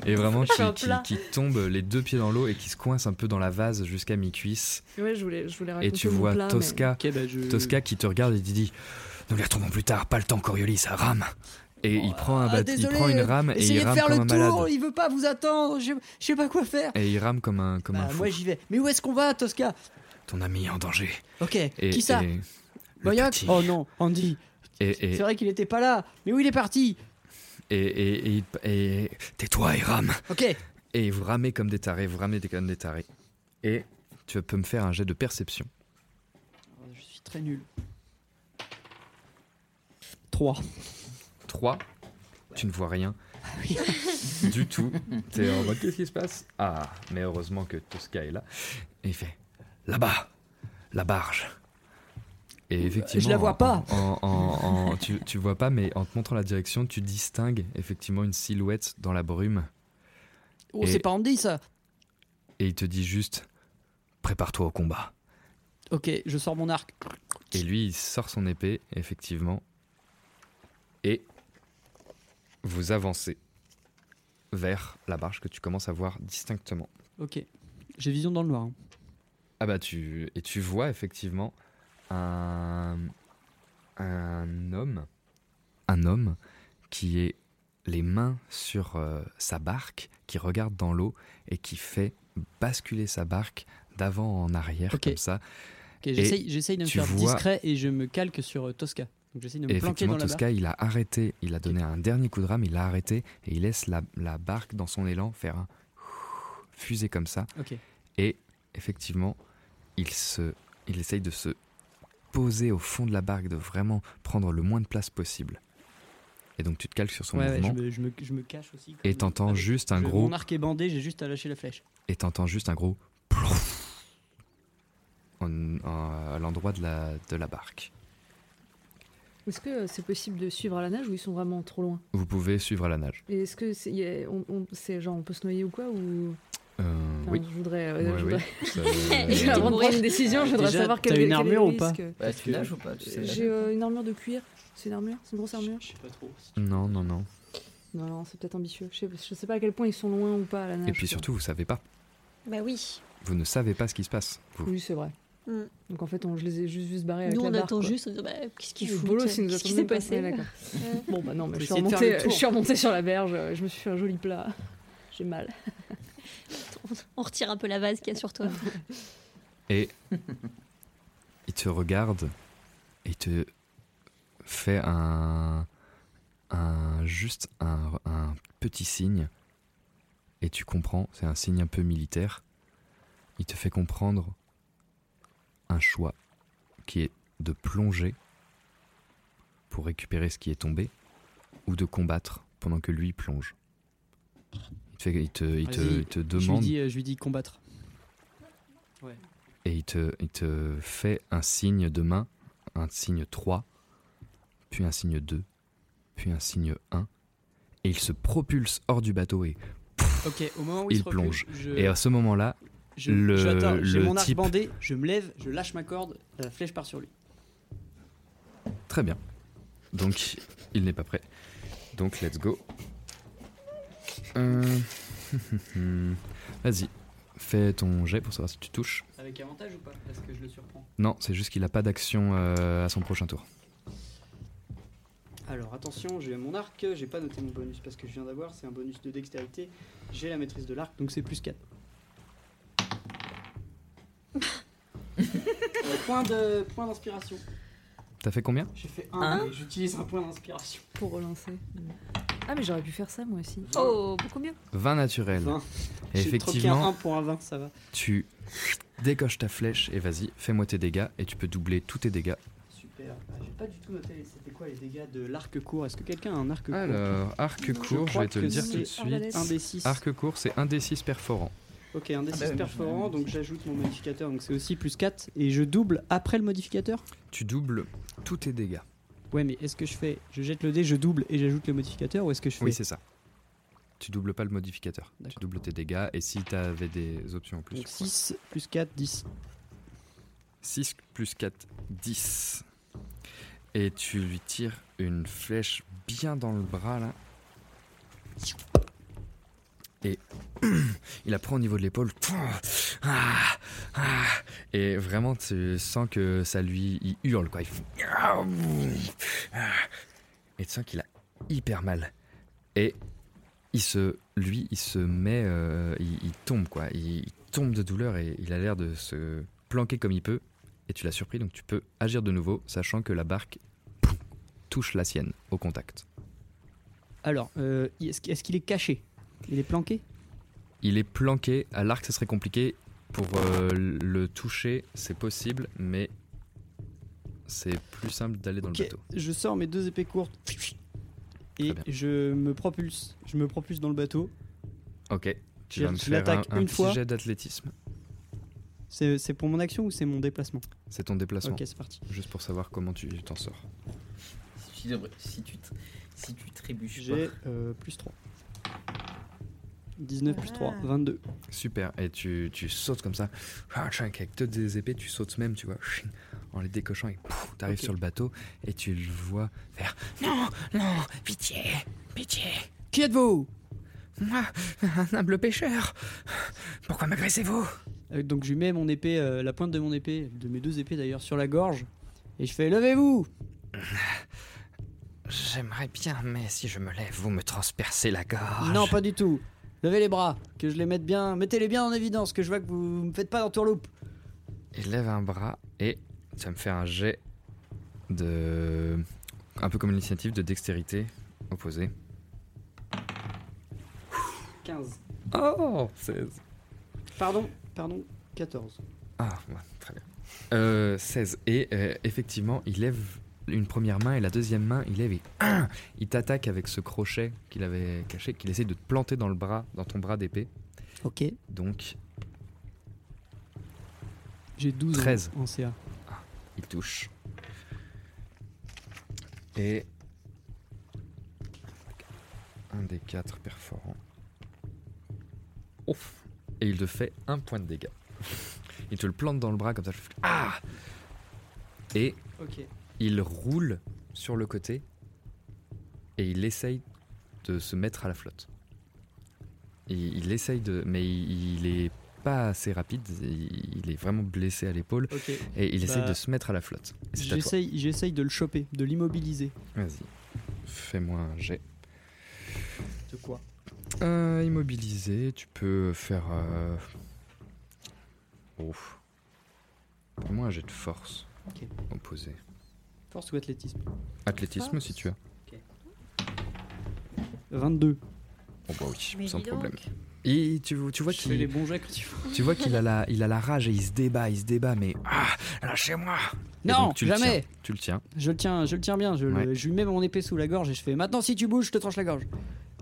[0.10, 3.06] et vraiment qui, qui, qui tombe les deux pieds dans l'eau et qui se coince
[3.06, 6.08] un peu dans la vase jusqu'à mi-cuisse Ouais, je voulais, je voulais raconter et tu
[6.08, 7.40] vois plat, mais- Tosca bah je.
[7.48, 8.72] Tosca qui te regarde et te dit
[9.30, 11.24] nous les retrouvons plus tard pas le temps Coriolis ça rame
[11.82, 14.06] et il prend un Ah, bateau il prend une rame et il de rame faire
[14.06, 16.64] comme le un tour, malade il veut pas vous attendre, je, je sais pas quoi
[16.64, 16.92] faire.
[16.94, 18.58] et il rame comme un comme Bah, un fou moi j'y vais.
[18.70, 19.74] Mais où est-ce qu'on va, Tosca?
[20.26, 21.10] Ton ami est en danger
[21.40, 22.22] Ok, et, qui ça?
[22.22, 22.40] et-
[23.48, 24.36] Oh non, Andy.
[24.80, 26.04] et, C'est vrai qu'il était pas là.
[26.26, 26.96] Mais où il est parti?
[27.70, 28.44] Et, et, et-
[29.04, 30.44] et- tais-toi et rame Ok.
[30.94, 33.06] et vous ramez comme des tarés vous ramez comme des tarés
[33.62, 33.84] et
[34.26, 35.64] tu peux me faire un jet de perception
[36.94, 37.60] Je suis très nul.
[40.30, 40.54] 3.
[41.46, 41.78] 3,
[42.54, 43.14] tu ne vois rien
[44.52, 44.92] du tout.
[45.30, 46.46] T'es en mode qu'est-ce qui se passe?
[46.58, 48.44] Ah, mais heureusement que Tosca est là.
[49.04, 49.36] Et il fait
[49.86, 50.28] là-bas,
[50.92, 51.48] la barge.
[52.72, 53.84] Et effectivement, Je la vois pas.
[53.90, 57.66] en- en- en- tu, tu vois pas, mais en te montrant la direction, tu distingues
[57.74, 59.66] effectivement une silhouette dans la brume.
[60.72, 61.60] Oh, c'est pas Andy ça
[62.58, 63.46] Et il te dit juste
[64.22, 65.12] Prépare-toi au combat.
[65.90, 66.94] Ok, je sors mon arc.
[67.52, 69.62] Et lui, il sort son épée, effectivement.
[71.04, 71.22] Et
[72.62, 73.36] vous avancez
[74.52, 76.88] vers la barge que tu commences à voir distinctement.
[77.18, 77.44] Ok.
[77.98, 78.62] J'ai vision dans le noir.
[78.62, 78.72] hein.
[79.60, 81.52] Ah bah tu et tu vois effectivement
[82.12, 82.98] un
[83.98, 85.06] un homme
[85.88, 86.36] un homme
[86.90, 87.34] qui est
[87.86, 91.14] les mains sur euh, sa barque qui regarde dans l'eau
[91.48, 92.12] et qui fait
[92.60, 93.66] basculer sa barque
[93.98, 95.40] d'avant en arrière comme ça.
[96.04, 99.06] Ok, j'essaye de me faire vois- discret et je me calque sur euh, Tosca.
[99.34, 101.82] Donc de me et planquer effectivement dans la Tosca il a arrêté il a donné
[101.82, 104.86] un dernier coup de rame il a arrêté et il laisse la, la barque dans
[104.86, 105.66] son élan faire un
[106.72, 107.46] fusée comme ça.
[108.18, 108.36] Et
[108.74, 109.36] effectivement,
[109.96, 110.54] il, se,
[110.86, 111.54] il essaye de se
[112.32, 115.60] poser au fond de la barque, de vraiment prendre le moins de place possible.
[116.58, 118.32] Et donc tu te calques sur son Ouais, ouais, je, mouvement me, je, me, je
[118.32, 118.96] me cache aussi.
[119.04, 121.82] et t'entends juste un gros Mon arc est bandé, j'ai juste à lâcher la flèche.
[122.08, 122.96] et t'entends juste un gros
[123.28, 123.78] plouf
[125.40, 127.92] en- en- à l'endroit de la, de la barque.
[129.48, 132.00] Est-ce que c'est possible de suivre à la nage ou ils sont vraiment trop loin?
[132.12, 133.24] Vous pouvez suivre à la nage.
[133.28, 136.36] Et est-ce que c'est on, on- c'est genre on peut se noyer ou quoi ou
[136.82, 137.40] Euh, Enfin, oui.
[137.50, 137.86] Je voudrais.
[137.88, 138.32] euh, Ouais, je oui.
[138.32, 141.34] voudrais- Ça- Avant de prendre une décision, je voudrais Déjà, savoir t'as quel, une est
[141.34, 141.92] armure ou pas.
[141.92, 144.42] Bah, Parce tu que- nages ou pas tu sais J'ai euh, une armure de cuir.
[144.74, 146.30] C'est une armure C'est une grosse armure Je sais pas trop.
[146.56, 147.24] Non, non, non.
[147.94, 148.88] Non, non, c'est peut-être ambitieux.
[148.90, 150.76] Je sais, je sais pas à quel point ils sont loin ou pas à la
[150.78, 150.88] nage.
[150.88, 151.78] Et puis surtout, vous savez pas.
[152.46, 153.00] Bah oui.
[153.24, 154.40] Vous ne savez pas ce qui se passe.
[154.56, 154.70] Vous.
[154.72, 155.10] Oui, c'est vrai.
[155.46, 155.62] Mm.
[155.90, 157.52] Donc en fait, on, je les ai juste vu se barrer avec Nous, la on
[157.52, 157.88] barre, attend quoi.
[157.88, 158.08] juste.
[158.08, 160.34] on dit, bah, Qu'est-ce qu'il fout nous Qu'est-ce qui attend s'est passé Ouais.
[161.08, 163.62] Bon, bah non, mais je suis, remontée, je suis remontée sur la berge, euh, je
[163.62, 164.46] me suis fait un joli plat.
[165.18, 165.48] J'ai mal.
[167.16, 168.46] On retire un peu la vase qu'il y a sur toi.
[169.68, 169.88] Et
[171.46, 172.28] il te regarde
[173.04, 173.46] et te
[174.44, 175.66] fait un,
[177.04, 179.28] juste un petit signe
[180.42, 182.42] et tu comprends, c'est un signe un peu militaire.
[183.38, 184.34] Il te fait comprendre
[185.68, 186.14] un choix
[186.84, 188.14] qui est de plonger
[189.70, 190.90] pour récupérer ce qui est tombé
[191.68, 193.54] ou de combattre pendant que lui plonge.
[195.04, 196.88] Il te, fait- il te, il te- Vas-y, il te Je lui, demande dis, euh,
[196.88, 197.58] je lui dis combattre.
[199.64, 202.26] et il te, il te fait un signe de main,
[202.74, 203.64] un signe 3,
[204.70, 205.42] puis un signe 2,
[206.16, 207.06] puis un signe 1,
[207.84, 209.56] et il se propulse hors du bateau et,
[210.26, 211.46] Ok, au moment où Il il, se recule, plonge.
[211.52, 212.54] Je, et à ce moment-là,
[212.96, 216.50] je, le- j'ai mon arc type- bandé, je me lève, je lâche ma corde, la
[216.50, 217.08] flèche part sur lui.
[218.88, 219.16] très bien.
[219.92, 220.36] Donc,
[220.74, 221.20] il n'est pas prêt.
[221.96, 222.56] Donc, let's go.
[224.36, 224.78] Euh,
[226.64, 226.88] Vas-y,
[227.36, 229.04] fais ton jet pour savoir si tu touches.
[229.18, 230.84] Avec avantage ou pas Parce que je le surprends.
[230.98, 233.44] Non, c'est juste qu'il n'a pas d'action euh, à son prochain tour.
[235.48, 238.54] Alors attention, j'ai mon arc, j'ai pas noté mon bonus parce que je viens d'avoir,
[238.54, 239.68] c'est un bonus de dextérité.
[240.12, 241.56] J'ai la maîtrise de l'arc, donc c'est plus 4.
[246.06, 247.36] point de point d'inspiration.
[248.20, 248.66] T'as fait combien?
[248.74, 250.80] J'ai fait 1 Un et j'utilise un point d'inspiration.
[250.94, 251.52] Pour relancer.
[252.48, 253.62] Ah, mais j'aurais pu faire ça moi aussi.
[253.76, 254.52] Oh, beaucoup mieux.
[254.72, 255.42] 20 naturel.
[255.42, 255.62] 20.
[256.14, 257.70] Et J'ai troqué un effectivement, 1 pour un 20, ça va.
[257.92, 258.26] tu
[259.02, 262.34] décoches ta flèche et vas-y, fais-moi tes dégâts et tu peux doubler tous tes dégâts.
[262.70, 263.14] Super.
[263.30, 265.86] Ah, J'ai pas du tout noté, c'était quoi les dégâts de l'arc court?
[265.86, 266.74] Est-ce que quelqu'un a un arc court?
[266.74, 269.00] Alors, arc court, je vais te le dire c'est tout de suite.
[269.00, 269.36] arbalète.
[269.36, 269.86] Un des 6.
[269.86, 271.50] Arc court, c'est un des 6 perforant.
[271.94, 274.76] Ok, un des Ah 6 bah oui, perforant, donc j'ajoute mon modificateur, donc c'est aussi
[274.76, 275.30] plus 4.
[275.36, 277.02] Et je double après le modificateur?
[277.30, 277.84] Tu doubles
[278.24, 278.80] tous tes dégâts.
[279.32, 281.72] Ouais, mais est-ce que je fais, je jette le dé, je double et j'ajoute le
[281.74, 282.98] modificateur ou est-ce que je fais Oui, c'est ça.
[283.98, 285.12] Tu doubles pas le modificateur.
[285.28, 287.76] Tu doubles tes dégâts et si tu avais des options en plus.
[287.76, 289.24] Donc 6 plus 4, 10.
[290.60, 291.54] 6 plus 4,
[291.88, 292.64] 10.
[293.74, 297.14] Et tu lui tires une flèche bien dans le bras là.
[300.04, 300.18] Et
[300.62, 302.10] il la prend au niveau de l'épaule.
[303.02, 303.58] Ah,
[303.94, 304.24] ah.
[304.72, 307.16] Et vraiment, tu sens que ça lui.
[307.24, 307.62] Hurle quoi.
[307.62, 307.82] Il fait-
[310.58, 311.04] Et tu sens qu'il a
[311.48, 312.12] hyper mal.
[312.76, 312.94] Et
[313.72, 315.42] il se, lui, il se met.
[315.44, 316.88] euh, il, tombe quoi.
[316.94, 320.40] Il, tombe de douleur et il a l'air de se planquer comme il peut.
[320.88, 323.58] Et tu l'as surpris, donc tu peux agir de nouveau, sachant que la barque
[324.70, 326.06] touche la sienne au contact.
[327.24, 329.02] Alors, euh, est-ce qu'il est, qu'il est caché?
[329.50, 330.00] Il est planqué
[330.82, 332.74] Il est planqué, à l'arc ça serait compliqué.
[333.12, 333.68] Pour euh,
[334.02, 336.08] le toucher, c'est possible, mais
[337.46, 338.98] c'est plus simple d'aller dans le bateau.
[339.14, 340.32] Je sors mes deux épées courtes
[341.58, 343.16] et je me propulse.
[343.26, 344.30] Je me propulse dans le bateau.
[345.10, 345.36] Ok,
[345.68, 346.92] tu Je- vas me je faire un, l'attaque un une petit fois.
[346.92, 347.70] jet d'athlétisme.
[348.88, 351.52] C'est pour mon action ou c'est mon déplacement C'est ton déplacement.
[351.52, 352.00] Ok, c'est parti.
[352.10, 353.60] Juste pour savoir comment tu t'en sors.
[354.74, 355.56] Si tu, si tu,
[356.14, 358.11] si tu trébuches J'ai euh, plus 3.
[360.02, 361.20] 19 plus 3, 22.
[361.50, 361.92] Super.
[361.98, 363.28] Et tu, tu sautes comme ça.
[363.74, 365.76] Ah, Avec toutes des épées, tu sautes même, tu vois,
[366.52, 367.18] en les décochant et
[367.58, 367.84] tu arrives Ok.
[367.84, 368.30] sur le bateau
[368.66, 370.94] et tu le vois faire Non, non,
[371.24, 371.62] pitié,
[372.14, 372.50] pitié.
[372.90, 373.46] Qui êtes-vous?
[374.20, 374.42] Moi,
[374.82, 375.94] un humble pêcheur.
[376.86, 377.66] Pourquoi m'agressez-vous?
[378.12, 380.60] Euh, Donc je lui mets mon épée, euh, la pointe de mon épée, de mes
[380.60, 381.86] deux épées d'ailleurs, sur la gorge.
[382.38, 383.26] Et je fais Levez-vous
[385.28, 388.70] J'aimerais bien, mais si je me lève, vous me transpercez la gorge.
[388.72, 389.40] Non, pas du tout.
[389.82, 391.34] Levez les bras, que je les mette bien.
[391.34, 393.86] Mettez-les bien en évidence, que je vois que vous me faites pas d'entourloupe.
[394.78, 395.98] Il lève un bras et
[396.36, 397.18] ça me fait un jet
[398.08, 398.98] de.
[399.60, 401.06] Un peu comme une initiative de dextérité
[401.50, 401.90] opposée.
[404.64, 405.00] 15.
[405.34, 406.28] Oh 16.
[407.18, 408.02] Pardon, pardon,
[408.36, 408.78] 14.
[409.18, 410.02] Ah, ouais, très bien.
[410.54, 411.38] Euh, 16.
[411.46, 413.18] Et euh, effectivement, il lève
[413.48, 415.68] une première main et la deuxième main, il lève et hein,
[415.98, 419.34] il t'attaque avec ce crochet qu'il avait caché, qu'il essaie de te planter dans le
[419.34, 420.48] bras, dans ton bras d'épée.
[421.04, 421.24] Ok.
[421.48, 421.96] Donc,
[424.58, 425.30] J'ai 12 en- 13.
[425.36, 425.72] en CA.
[426.56, 427.10] il touche.
[429.56, 429.84] Et.
[432.74, 433.96] Un des quatre perforants.
[435.86, 436.14] Ouf.
[436.60, 437.88] Et il te fait un point de dégâts.
[438.90, 439.90] il te le plante dans le bras comme ça.
[440.22, 440.54] Ah
[441.94, 442.60] Et Ok.
[443.06, 443.80] Il roule
[444.12, 444.82] sur le côté
[446.18, 446.80] et il essaye
[447.44, 448.48] de se mettre à la flotte.
[449.88, 451.90] Il, il essaye de, mais il, il est
[452.22, 453.02] pas assez rapide.
[453.20, 455.08] Il, est vraiment blessé à l'épaule
[455.56, 456.94] et il essaye Bah, de se mettre à la flotte.
[457.14, 459.50] J'essaye, de le choper, de l'immobiliser.
[459.74, 460.02] Vas-y,
[460.66, 461.60] fais-moi un jet.
[463.10, 463.40] De quoi?
[464.00, 466.24] Euh, immobilisé, tu peux faire.
[466.30, 466.76] Euh...
[468.58, 468.98] Ouf.
[470.26, 471.26] Fais-moi un jet de force.
[471.90, 472.32] Opposé.
[473.12, 473.78] Force ou athlétisme
[474.26, 474.84] Athlétisme Force.
[474.86, 475.14] si tu as.
[477.50, 477.98] 22.
[478.68, 479.48] Oh bah oui, Mais sans donc.
[479.48, 479.72] problème.
[480.24, 481.48] Et tu, tu vois qu'il
[482.32, 484.44] tu vois qu'il a la il a la rage et il se débat, il se
[484.44, 485.26] débat mais ah,
[485.62, 486.16] lâchez-moi.
[486.64, 488.00] Non, donc, tu le jamais tiens, Tu le tiens.
[488.16, 489.16] Je le tiens, je le tiens bien.
[489.16, 491.48] Je, le- lui mets mon épée sous la gorge et je fais Maintenant, si tu
[491.48, 492.22] bouges, je te tranche la gorge.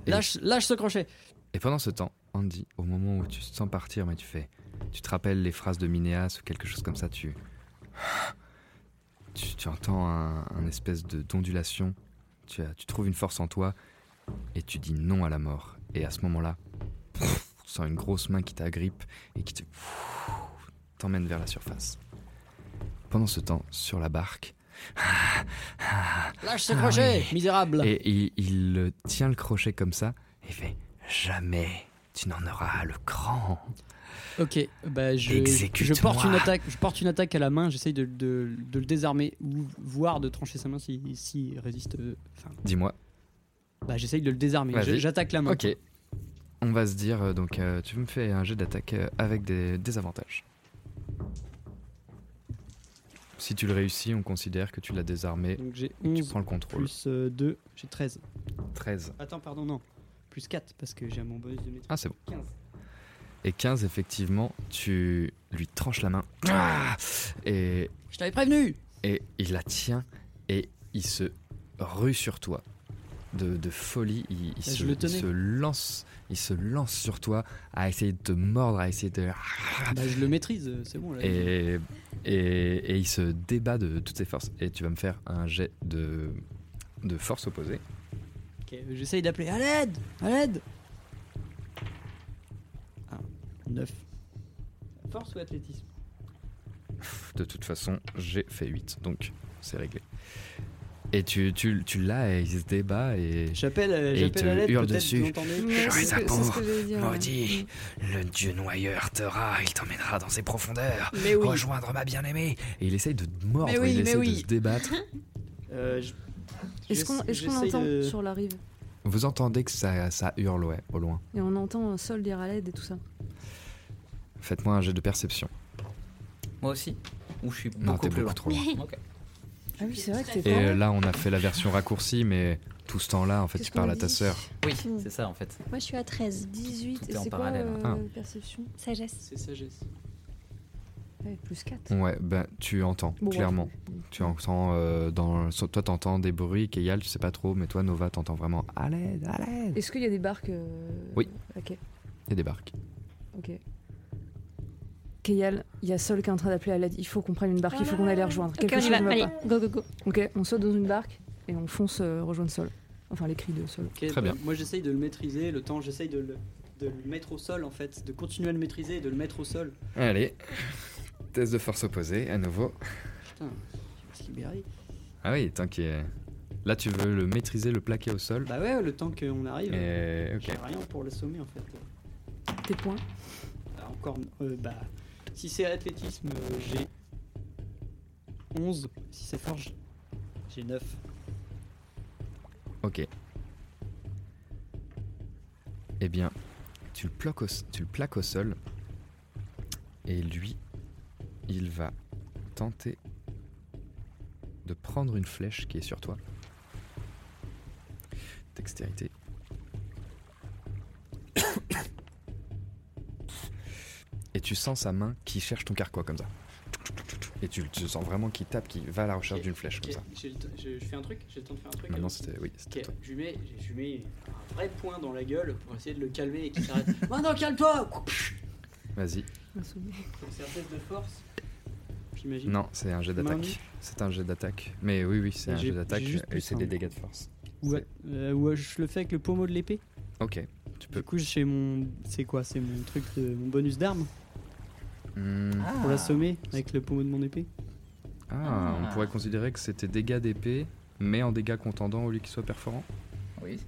[0.07, 1.07] Et- Lâche, lâche ce crochet.
[1.55, 4.49] Et pendant ce temps, Andy, au moment où tu te sens partir, mais tu fais,
[4.93, 7.35] tu te rappelles les phrases de Minéas ou quelque chose comme ça, tu,
[9.35, 11.95] tu, tu entends un, un espèce de d'ondulation,
[12.47, 13.75] tu, trouves une force en toi
[14.55, 15.77] et tu dis non à la mort.
[15.95, 16.57] Et à ce moment-là,
[17.15, 17.25] tu
[17.67, 19.03] sens une grosse main qui t'agrippe
[19.37, 19.63] et qui te
[20.99, 21.99] t'emmène vers la surface.
[23.09, 24.55] Pendant ce temps, sur la barque,
[26.43, 27.35] Lâche ce Ah crochet, oui.
[27.35, 27.83] misérable.
[27.85, 30.15] et il, il tient le crochet comme ça
[30.49, 30.77] et fait
[31.09, 33.59] jamais tu n'en auras le cran.
[34.39, 36.63] Ok, bah je, porte une attaque.
[36.69, 37.69] Je porte une attaque à la main.
[37.71, 41.97] J'essaye de, de- de le désarmer ou voire de trancher sa main si, si résiste.
[41.99, 42.15] euh,
[42.65, 42.95] Dis-moi.
[43.87, 44.75] bah j'essaye de le désarmer.
[44.99, 45.53] J'attaque la main.
[45.53, 45.67] Ok.
[46.63, 49.79] On va se dire, euh, donc, euh, tu me fais un jet d'attaque avec des,
[49.79, 50.45] des avantages.
[53.39, 55.57] Si tu le réussis, on considère que tu l'as désarmé.
[55.57, 56.83] Donc j'ai et que tu 11 prends le contrôle.
[56.85, 58.21] plus 2, j'ai 13.
[58.75, 59.15] 13.
[59.19, 59.81] Attends, pardon, non.
[60.29, 61.87] Plus 4 parce que j'ai mon bonus de maîtrise.
[61.89, 62.15] Ah, c'est bon.
[62.27, 62.39] 15.
[63.45, 66.25] Et 15, effectivement, tu lui tranches la main.
[66.49, 66.97] Ah
[67.47, 70.05] et, Je t'avais prévenu et il la tient
[70.49, 71.31] et il se
[71.79, 72.63] rue sur toi.
[73.33, 78.19] De, de folie, il, se, il lance, il se lance sur toi à essayer de
[78.19, 79.29] te mordre, à essayer de
[79.95, 81.25] Bah je le maîtrise, euh, c'est bon là.
[81.25, 81.79] et,
[82.25, 84.51] et, et il se débat de toutes ses forces.
[84.59, 86.33] Et tu vas me faire un jet de,
[87.05, 87.79] de force opposée.
[88.63, 90.71] Ok, J'essaye d'appeler à l'aide À l'aide Ah,
[93.71, 93.91] 9.
[95.11, 95.85] Force ou athlétisme
[97.37, 100.01] De toute façon, j'ai fait 8, donc c'est réglé.
[101.13, 103.49] Et tu, tu, tu l'as et il se débat et...
[103.53, 105.25] J'appelle euh, Et il j'appelle te à l'aide, hurle peut-être, dessus.
[105.27, 106.61] ce que- peau.
[106.87, 106.99] dire.
[106.99, 107.05] ouais.
[107.05, 107.67] Maudit,
[108.15, 111.11] le dieu noyeur te rat, il t'emmènera dans ses profondeurs.
[111.25, 112.57] Mais oui Rejoindre ma bien-aimée.
[112.81, 114.35] Et il essaye de te mordre, Mais oui, il mais essaye oui.
[114.35, 114.93] de se débattre.
[115.73, 116.13] Euh, je-
[116.89, 118.51] Est-ce qu'on est-ce qu'on j'essaye entend de- sur la rive?
[119.05, 121.21] Vous entendez que ça, ça hurle, ouais, au loin.
[121.33, 122.99] Et on entend un sol dire à l'aide et tout ça.
[124.41, 125.49] Faites-moi un jet de perception.
[126.63, 126.97] Moi aussi
[127.43, 128.87] Ou je suis Non, beaucoup t'es plus beaucoup loin trop loin.
[129.81, 130.51] Ah oui, c'est vrai que t'es Et pas.
[130.51, 133.71] euh, là, on a fait la version raccourcie, mais tout ce temps-là, en fait, tu
[133.71, 134.37] parles à ta sœur.
[134.67, 135.57] Oui, c'est ça en fait.
[135.71, 136.49] Moi, je suis à 13.
[136.49, 137.67] 18, Tout et c'est quoi parallèle.
[137.67, 137.97] euh, Ah.
[138.15, 139.17] perception Sagesse.
[139.19, 139.81] C'est sagesse.
[141.25, 141.95] Ouais, plus 4.
[141.97, 143.69] Ouais, ben, tu entends, Bon, clairement.
[144.11, 145.51] Tu entends euh, dans.
[145.51, 148.89] Toi, t'entends des bruits, Keyal, tu sais pas trop, mais toi, Nova, t'entends vraiment à
[148.89, 149.77] l'aide, à l'aide.
[149.77, 150.67] Est-ce qu'il y a des barques euh,
[151.17, 151.29] Oui.
[151.57, 152.73] Ok, Il y a des barques.
[153.39, 153.51] ok.
[155.23, 156.95] Keyal, il y a Sol qui est en train d'appeler à l'aide.
[156.99, 158.53] Il faut qu'on prenne une barque, il faut qu'on aille les rejoindre.
[158.55, 159.01] Ok, Quelque on y chose va.
[159.01, 159.47] ne va Allez, pas.
[159.47, 159.83] go, go, go.
[160.07, 162.71] Ok, on saute dans une barque et on fonce euh, rejoindre Sol.
[163.11, 163.87] Enfin, les cris de Sol.
[163.95, 164.35] Très bah, bien.
[164.45, 166.37] Moi j'essaye de le maîtriser, le temps j'essaye de le,
[166.81, 169.17] de le mettre au sol en fait, de continuer à le maîtriser et de le
[169.17, 169.73] mettre au sol.
[169.97, 170.35] Allez,
[171.33, 172.73] test de force opposée à nouveau.
[173.35, 173.51] Putain,
[174.15, 174.63] qu'il berry
[175.25, 176.05] Ah oui, tant qu'il est...
[176.67, 178.45] Là, tu veux le maîtriser, le plaquer au sol.
[178.47, 180.37] Bah ouais, le temps qu'on arrive, Et...
[180.41, 180.59] j'ai Ok.
[180.67, 181.63] rien pour l'assommer en fait.
[182.67, 182.97] Tes points
[183.77, 184.75] Bah, encore, euh, bah,
[185.41, 186.87] si c'est athlétisme, euh, j'ai
[188.61, 188.91] 11.
[189.11, 189.73] Si c'est forge,
[190.51, 190.83] j'ai 9.
[192.83, 193.09] Ok.
[196.03, 196.31] Eh bien,
[196.93, 198.55] tu le, plaques au, tu le plaques au sol.
[200.05, 200.59] Et lui,
[201.49, 201.91] il va
[202.55, 202.99] tenter
[204.67, 206.19] de prendre une flèche qui est sur toi.
[208.57, 209.11] Dextérité.
[214.41, 216.25] Et tu sens sa main qui cherche ton carquois comme ça.
[217.43, 219.93] Et tu, tu sens vraiment qu'il tape, qu'il va à la recherche d'une flèche comme
[219.93, 220.03] ça.
[220.19, 221.91] j'ai le temps- Je, je fais un truc, j'ai le temps de faire un truc.
[221.91, 222.95] Maintenant, c'était oui, c'était Ok, toi.
[223.03, 224.03] je lui mets, je lui mets
[224.51, 226.87] un vrai point dans la gueule pour essayer de le calmer et qu'il s'arrête.
[227.11, 227.91] Maintenant, calme-toi
[228.97, 229.17] Vas-y.
[229.55, 229.65] Donc,
[230.31, 231.23] C'est un test de force,
[232.17, 232.51] j'imagine.
[232.51, 233.61] Non, c'est un jet d'attaque.
[233.81, 234.73] C'est un jet d'attaque.
[234.81, 237.29] Mais oui, oui, c'est un jet d'attaque et c'est des dégâts de force.
[237.63, 239.81] Ouais, euh, ouais, je le fais avec le pommeau de l'épée.
[240.19, 240.43] Ok,
[240.79, 241.01] tu peux.
[241.01, 241.87] Du coup, j'ai mon.
[242.05, 242.43] C'est quoi?
[242.43, 243.35] C'est mon truc de.
[243.35, 244.07] Mon bonus d'arme
[245.17, 245.51] Hmm.
[245.81, 247.47] pour l'assommer avec le pommeau de mon épée.
[248.31, 248.91] Ah, on Ah.
[248.93, 250.67] pourrait considérer que c'était dégâts d'épée,
[251.01, 252.85] mais en dégâts contendants au lieu qu'il soit perforant.
[253.43, 253.59] Oui.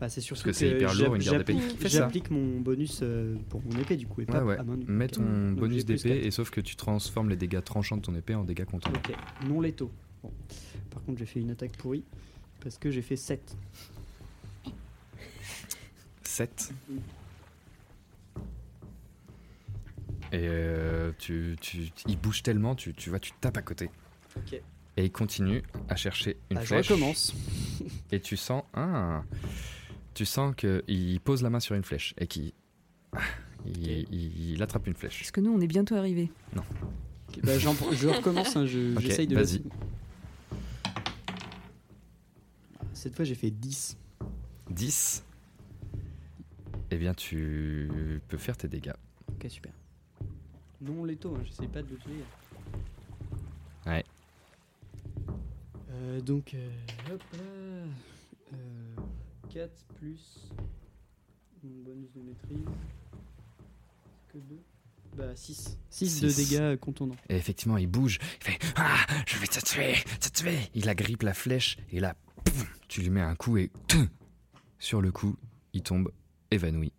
[0.00, 1.58] Bah, c'est surtout que c'est hyper lourd, une garde d'épée.
[1.88, 4.58] j'applique- mon bonus euh, pour mon épée du coup et pas Ouais, ouais.
[4.58, 4.76] à main.
[4.88, 8.14] Mets ton Donc, bonus d'épée et sauf que tu transformes les dégâts tranchants de ton
[8.16, 8.98] épée en dégâts contendants.
[8.98, 9.14] Ok,
[9.48, 9.92] non létaux.
[10.24, 10.32] Bon.
[10.90, 12.02] Par contre, j'ai fait une attaque pourrie
[12.60, 13.56] parce que j'ai fait 7.
[16.24, 16.72] 7.
[20.32, 23.90] Et euh, tu, tu, il bouge tellement, tu, tu vois, tu tapes à côté.
[24.36, 24.54] Ok.
[24.96, 26.88] Et il continue à chercher une je flèche.
[26.88, 27.34] recommence.
[28.10, 29.22] Et tu sens, ah,
[30.14, 32.52] tu sens que il pose la main sur une flèche et qu'il,
[33.14, 33.20] ah,
[33.66, 35.18] il, il- il attrape une flèche.
[35.20, 36.30] Parce que nous, on est bientôt arrivés.
[36.56, 39.34] Ok, bah, j'en- je recommence, hein, je- j'essaye de.
[39.36, 39.62] vas-y.
[42.94, 43.96] Cette fois, j'ai fait 10.
[44.70, 45.24] 10.
[46.90, 48.92] Eh bien, tu peux faire tes dégâts.
[49.30, 49.72] Ok, super.
[50.82, 52.24] Non létaux, hein, j'essaye pas de le tuer.
[53.86, 54.04] Ouais.
[55.90, 56.70] Euh, donc, euh,
[57.10, 57.38] hop là.
[58.54, 58.96] Euh,
[59.52, 60.50] 4 plus
[61.62, 62.66] mon bonus de maîtrise.
[64.32, 64.58] Que 2
[65.16, 65.78] Bah 6.
[65.90, 67.16] 6 de dégâts contondants.
[67.28, 68.18] Et effectivement, il bouge.
[68.40, 70.58] Il fait Ah, je vais te tuer, te tuer.
[70.74, 74.08] Il agrippe la flèche et là, pouf, tu lui mets un coup et tum,
[74.78, 75.36] sur le coup,
[75.74, 76.10] il tombe
[76.50, 76.92] évanoui,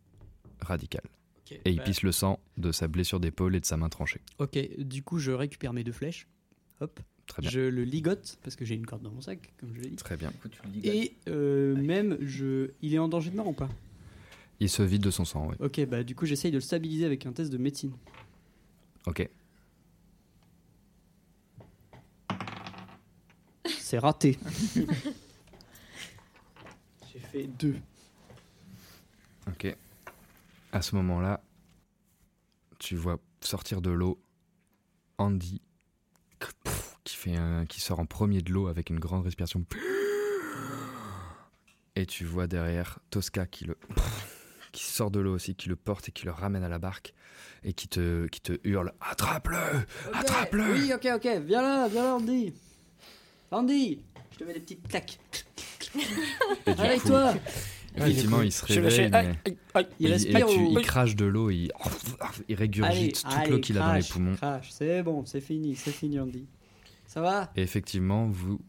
[0.62, 1.04] radical.
[1.66, 4.22] Et il bah, pisse le sang de sa blessure d'épaule et de sa main tranchée.
[4.40, 6.28] Ok, du coup, je récupère mes deux flèches.
[6.82, 7.00] Hop.
[7.28, 7.50] Très bien.
[7.50, 9.96] Je le ligote parce que j'ai une corde dans mon sac, comme je l'ai dit.
[9.96, 10.34] Très bien.
[10.84, 12.72] Et euh, même, je...
[12.82, 13.70] il est en danger de mort ou pas?
[14.60, 15.56] Il se vide de son sang, oui.
[15.60, 17.94] Ok, bah du coup, j'essaye de le stabiliser avec un test de médecine.
[19.06, 19.28] Ok.
[23.66, 24.38] C'est raté.
[27.12, 27.76] j'ai fait 2.
[29.48, 29.76] Ok.
[30.72, 31.43] À ce moment-là,
[32.84, 34.22] tu vois sortir de l'eau
[35.18, 35.62] Andy
[37.06, 39.66] qui, fait un- qui sort en premier de l'eau avec une grande respiration.
[41.96, 43.78] Et tu vois derrière Tosca qui le
[44.74, 47.14] qui sort de l'eau aussi, qui le porte et qui le ramène à la barque
[47.64, 49.58] et qui te, qui te hurle Attrape-le
[50.14, 52.54] Attrape-le Oui, ok, ok, viens là, viens là, Andy.
[53.52, 55.20] Andy, je te mets des petites claques.
[55.94, 57.34] Coup, toi.
[57.96, 59.18] Effectivement, il se réveille, mais
[59.74, 59.88] aïe,
[60.36, 60.44] aïe.
[60.72, 61.72] Il crache de l'eau, il,
[62.50, 64.36] il régurgite toute l'eau qu'il a dans les poumons.
[64.70, 66.46] C'est bon, c'est fini, c'est fini, Andy.
[67.06, 67.52] Ça va?
[67.56, 68.60] Et effectivement, vous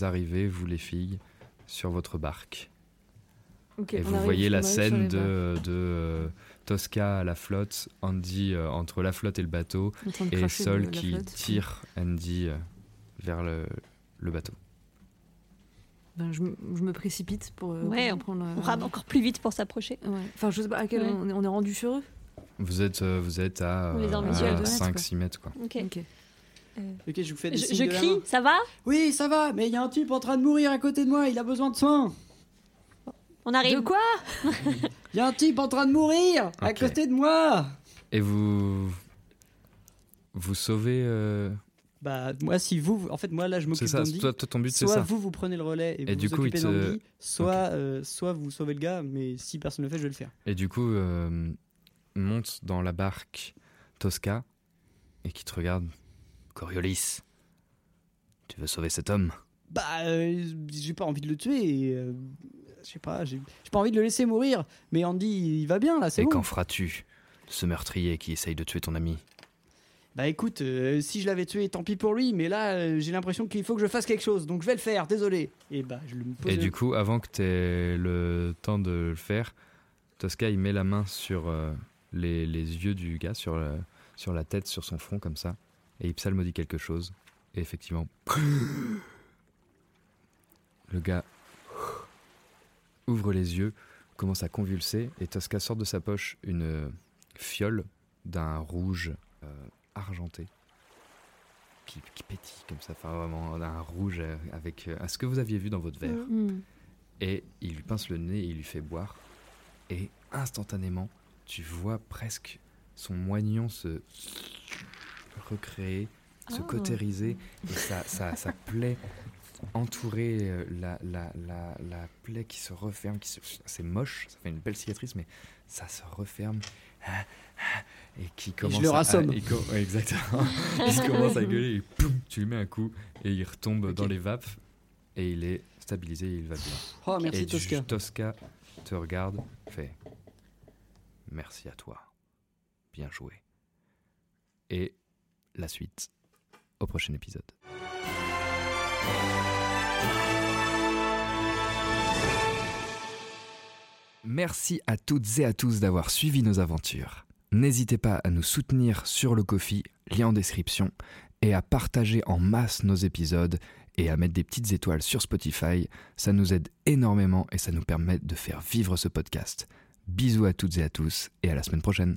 [0.00, 1.18] arrivez, vous les filles,
[1.66, 2.70] sur votre barque.
[3.92, 5.18] Et vous arrive- voyez la scène de,
[5.68, 6.28] euh,
[6.66, 9.92] Tosca à la flotte, Andy euh, entre la flotte et le bateau,
[10.30, 12.56] et Sol qui tire Andy euh,
[13.22, 13.66] vers le,
[14.20, 14.52] le bateau.
[16.16, 18.44] Ben, je, me- je me précipite pour, euh, Ouais, pour prendre.
[18.56, 19.98] On rame encore plus vite pour s'approcher.
[20.04, 20.18] Ouais.
[20.34, 21.10] Enfin, je sais pas à quel Ouais.
[21.10, 22.02] on, est, on est rendu sur eux?
[22.58, 25.40] Vous êtes, euh, vous êtes à, de mètres, 5-6 mètres.
[25.40, 25.52] Quoi.
[25.64, 25.78] Ok.
[25.84, 25.98] Ok.
[27.08, 28.54] Ok, je vous fais des Je, signes je de crie, ça va?
[28.86, 31.04] Oui, ça va, mais il y a un type en train de mourir à côté
[31.04, 32.12] de moi, il a besoin de soins.
[33.44, 33.76] On arrive.
[33.76, 33.98] De quoi?
[35.12, 37.66] Il y a un type en train de mourir à côté de moi.
[38.10, 38.90] Et vous.
[40.34, 41.02] Vous sauvez.
[42.02, 43.06] Bah, moi, si vous.
[43.10, 44.18] En fait, moi, là, je m'occupe d'Andy.
[44.18, 45.00] toi, toi, ton but c'est Soit ça.
[45.02, 47.70] vous, vous prenez le relais et, Et vous du vous coup, occupez te- d'Andy, soit,
[47.70, 50.14] euh, soit vous sauvez le gars, mais si personne ne le fait, je vais le
[50.14, 50.30] faire.
[50.44, 51.52] Et du coup, euh,
[52.16, 53.54] monte dans la barque
[54.00, 54.44] Tosca
[55.24, 55.86] et qui te regarde.
[56.54, 57.20] Coriolis,
[58.48, 59.32] tu veux sauver cet homme?
[59.70, 61.64] Bah, euh, j'ai pas envie de le tuer.
[61.92, 61.94] et,
[62.82, 64.64] je sais pas, j'ai pas envie de le laisser mourir.
[64.90, 66.30] Mais Andy, il va bien là, c'est Et bon.
[66.30, 67.06] qu'en feras-tu
[67.48, 69.16] ce meurtrier qui essaye de tuer ton ami?
[70.14, 72.34] Bah écoute, euh, si je l'avais tué, tant pis pour lui.
[72.34, 74.46] Mais là, euh, j'ai l'impression qu'il faut que je fasse quelque chose.
[74.46, 75.50] Donc je vais le faire, désolé.
[75.70, 76.52] Et bah, je me pose.
[76.52, 79.54] Et du coup, avant que tu aies le temps de le faire,
[80.18, 81.72] Tosca, il met la main sur euh,
[82.12, 83.58] les, les yeux du gars, sur,
[84.16, 85.56] sur la tête, sur son front, comme ça,
[86.00, 87.14] et il psalmodie quelque chose.
[87.54, 88.06] Et effectivement,
[90.92, 91.24] le gars
[93.06, 93.72] ouvre les yeux,
[94.16, 96.92] commence à convulser, et Tosca sort de sa poche une
[97.34, 97.84] fiole
[98.26, 99.12] d'un rouge
[99.94, 100.46] argenté.
[101.86, 105.38] Qui, qui pétille comme ça, enfin vraiment d'un rouge euh, avec euh, ce que vous
[105.40, 106.14] aviez vu dans votre verre.
[106.28, 106.60] Mm.
[107.20, 109.16] Et il lui pince le nez et il lui fait boire.
[109.90, 111.08] Et instantanément,
[111.44, 112.58] tu vois presque
[112.94, 114.00] son moignon se
[115.50, 116.08] recréer,
[116.48, 116.64] se Oh.
[116.64, 117.36] cautériser.
[117.68, 118.96] Et sa, sa, sa plaie
[119.74, 123.18] entourer euh, la, la, la, la plaie qui se referme.
[123.18, 123.40] Qui se...
[123.64, 125.26] C'est moche, ça fait une belle cicatrice, mais
[125.66, 126.60] ça se referme.
[128.20, 129.34] Et qui commence le à- rassomme.
[129.42, 130.44] co- ouais, exactement.
[130.86, 132.92] il commence à gueuler et poum, tu lui mets un coup
[133.24, 134.46] et il retombe dans les vapes
[135.16, 136.64] et il est stabilisé et il va bien.
[137.06, 137.80] Oh, merci, et Tosca.
[137.82, 138.34] Tosca
[138.84, 139.40] te regarde,
[139.70, 139.94] fait
[141.30, 141.98] merci à toi.
[142.92, 143.32] Bien joué.
[144.68, 144.92] Et
[145.54, 146.10] la suite
[146.80, 147.42] au prochain épisode.
[154.24, 157.26] Merci à toutes et à tous d'avoir suivi nos aventures.
[157.52, 160.90] N'hésitez pas à nous soutenir sur le Kofi, lien en description,
[161.42, 163.58] et à partager en masse nos épisodes
[163.98, 165.86] et à mettre des petites étoiles sur Spotify.
[166.16, 169.68] Ça nous aide énormément et ça nous permet de faire vivre ce podcast.
[170.08, 172.16] Bisous à toutes et à tous et à la semaine prochaine.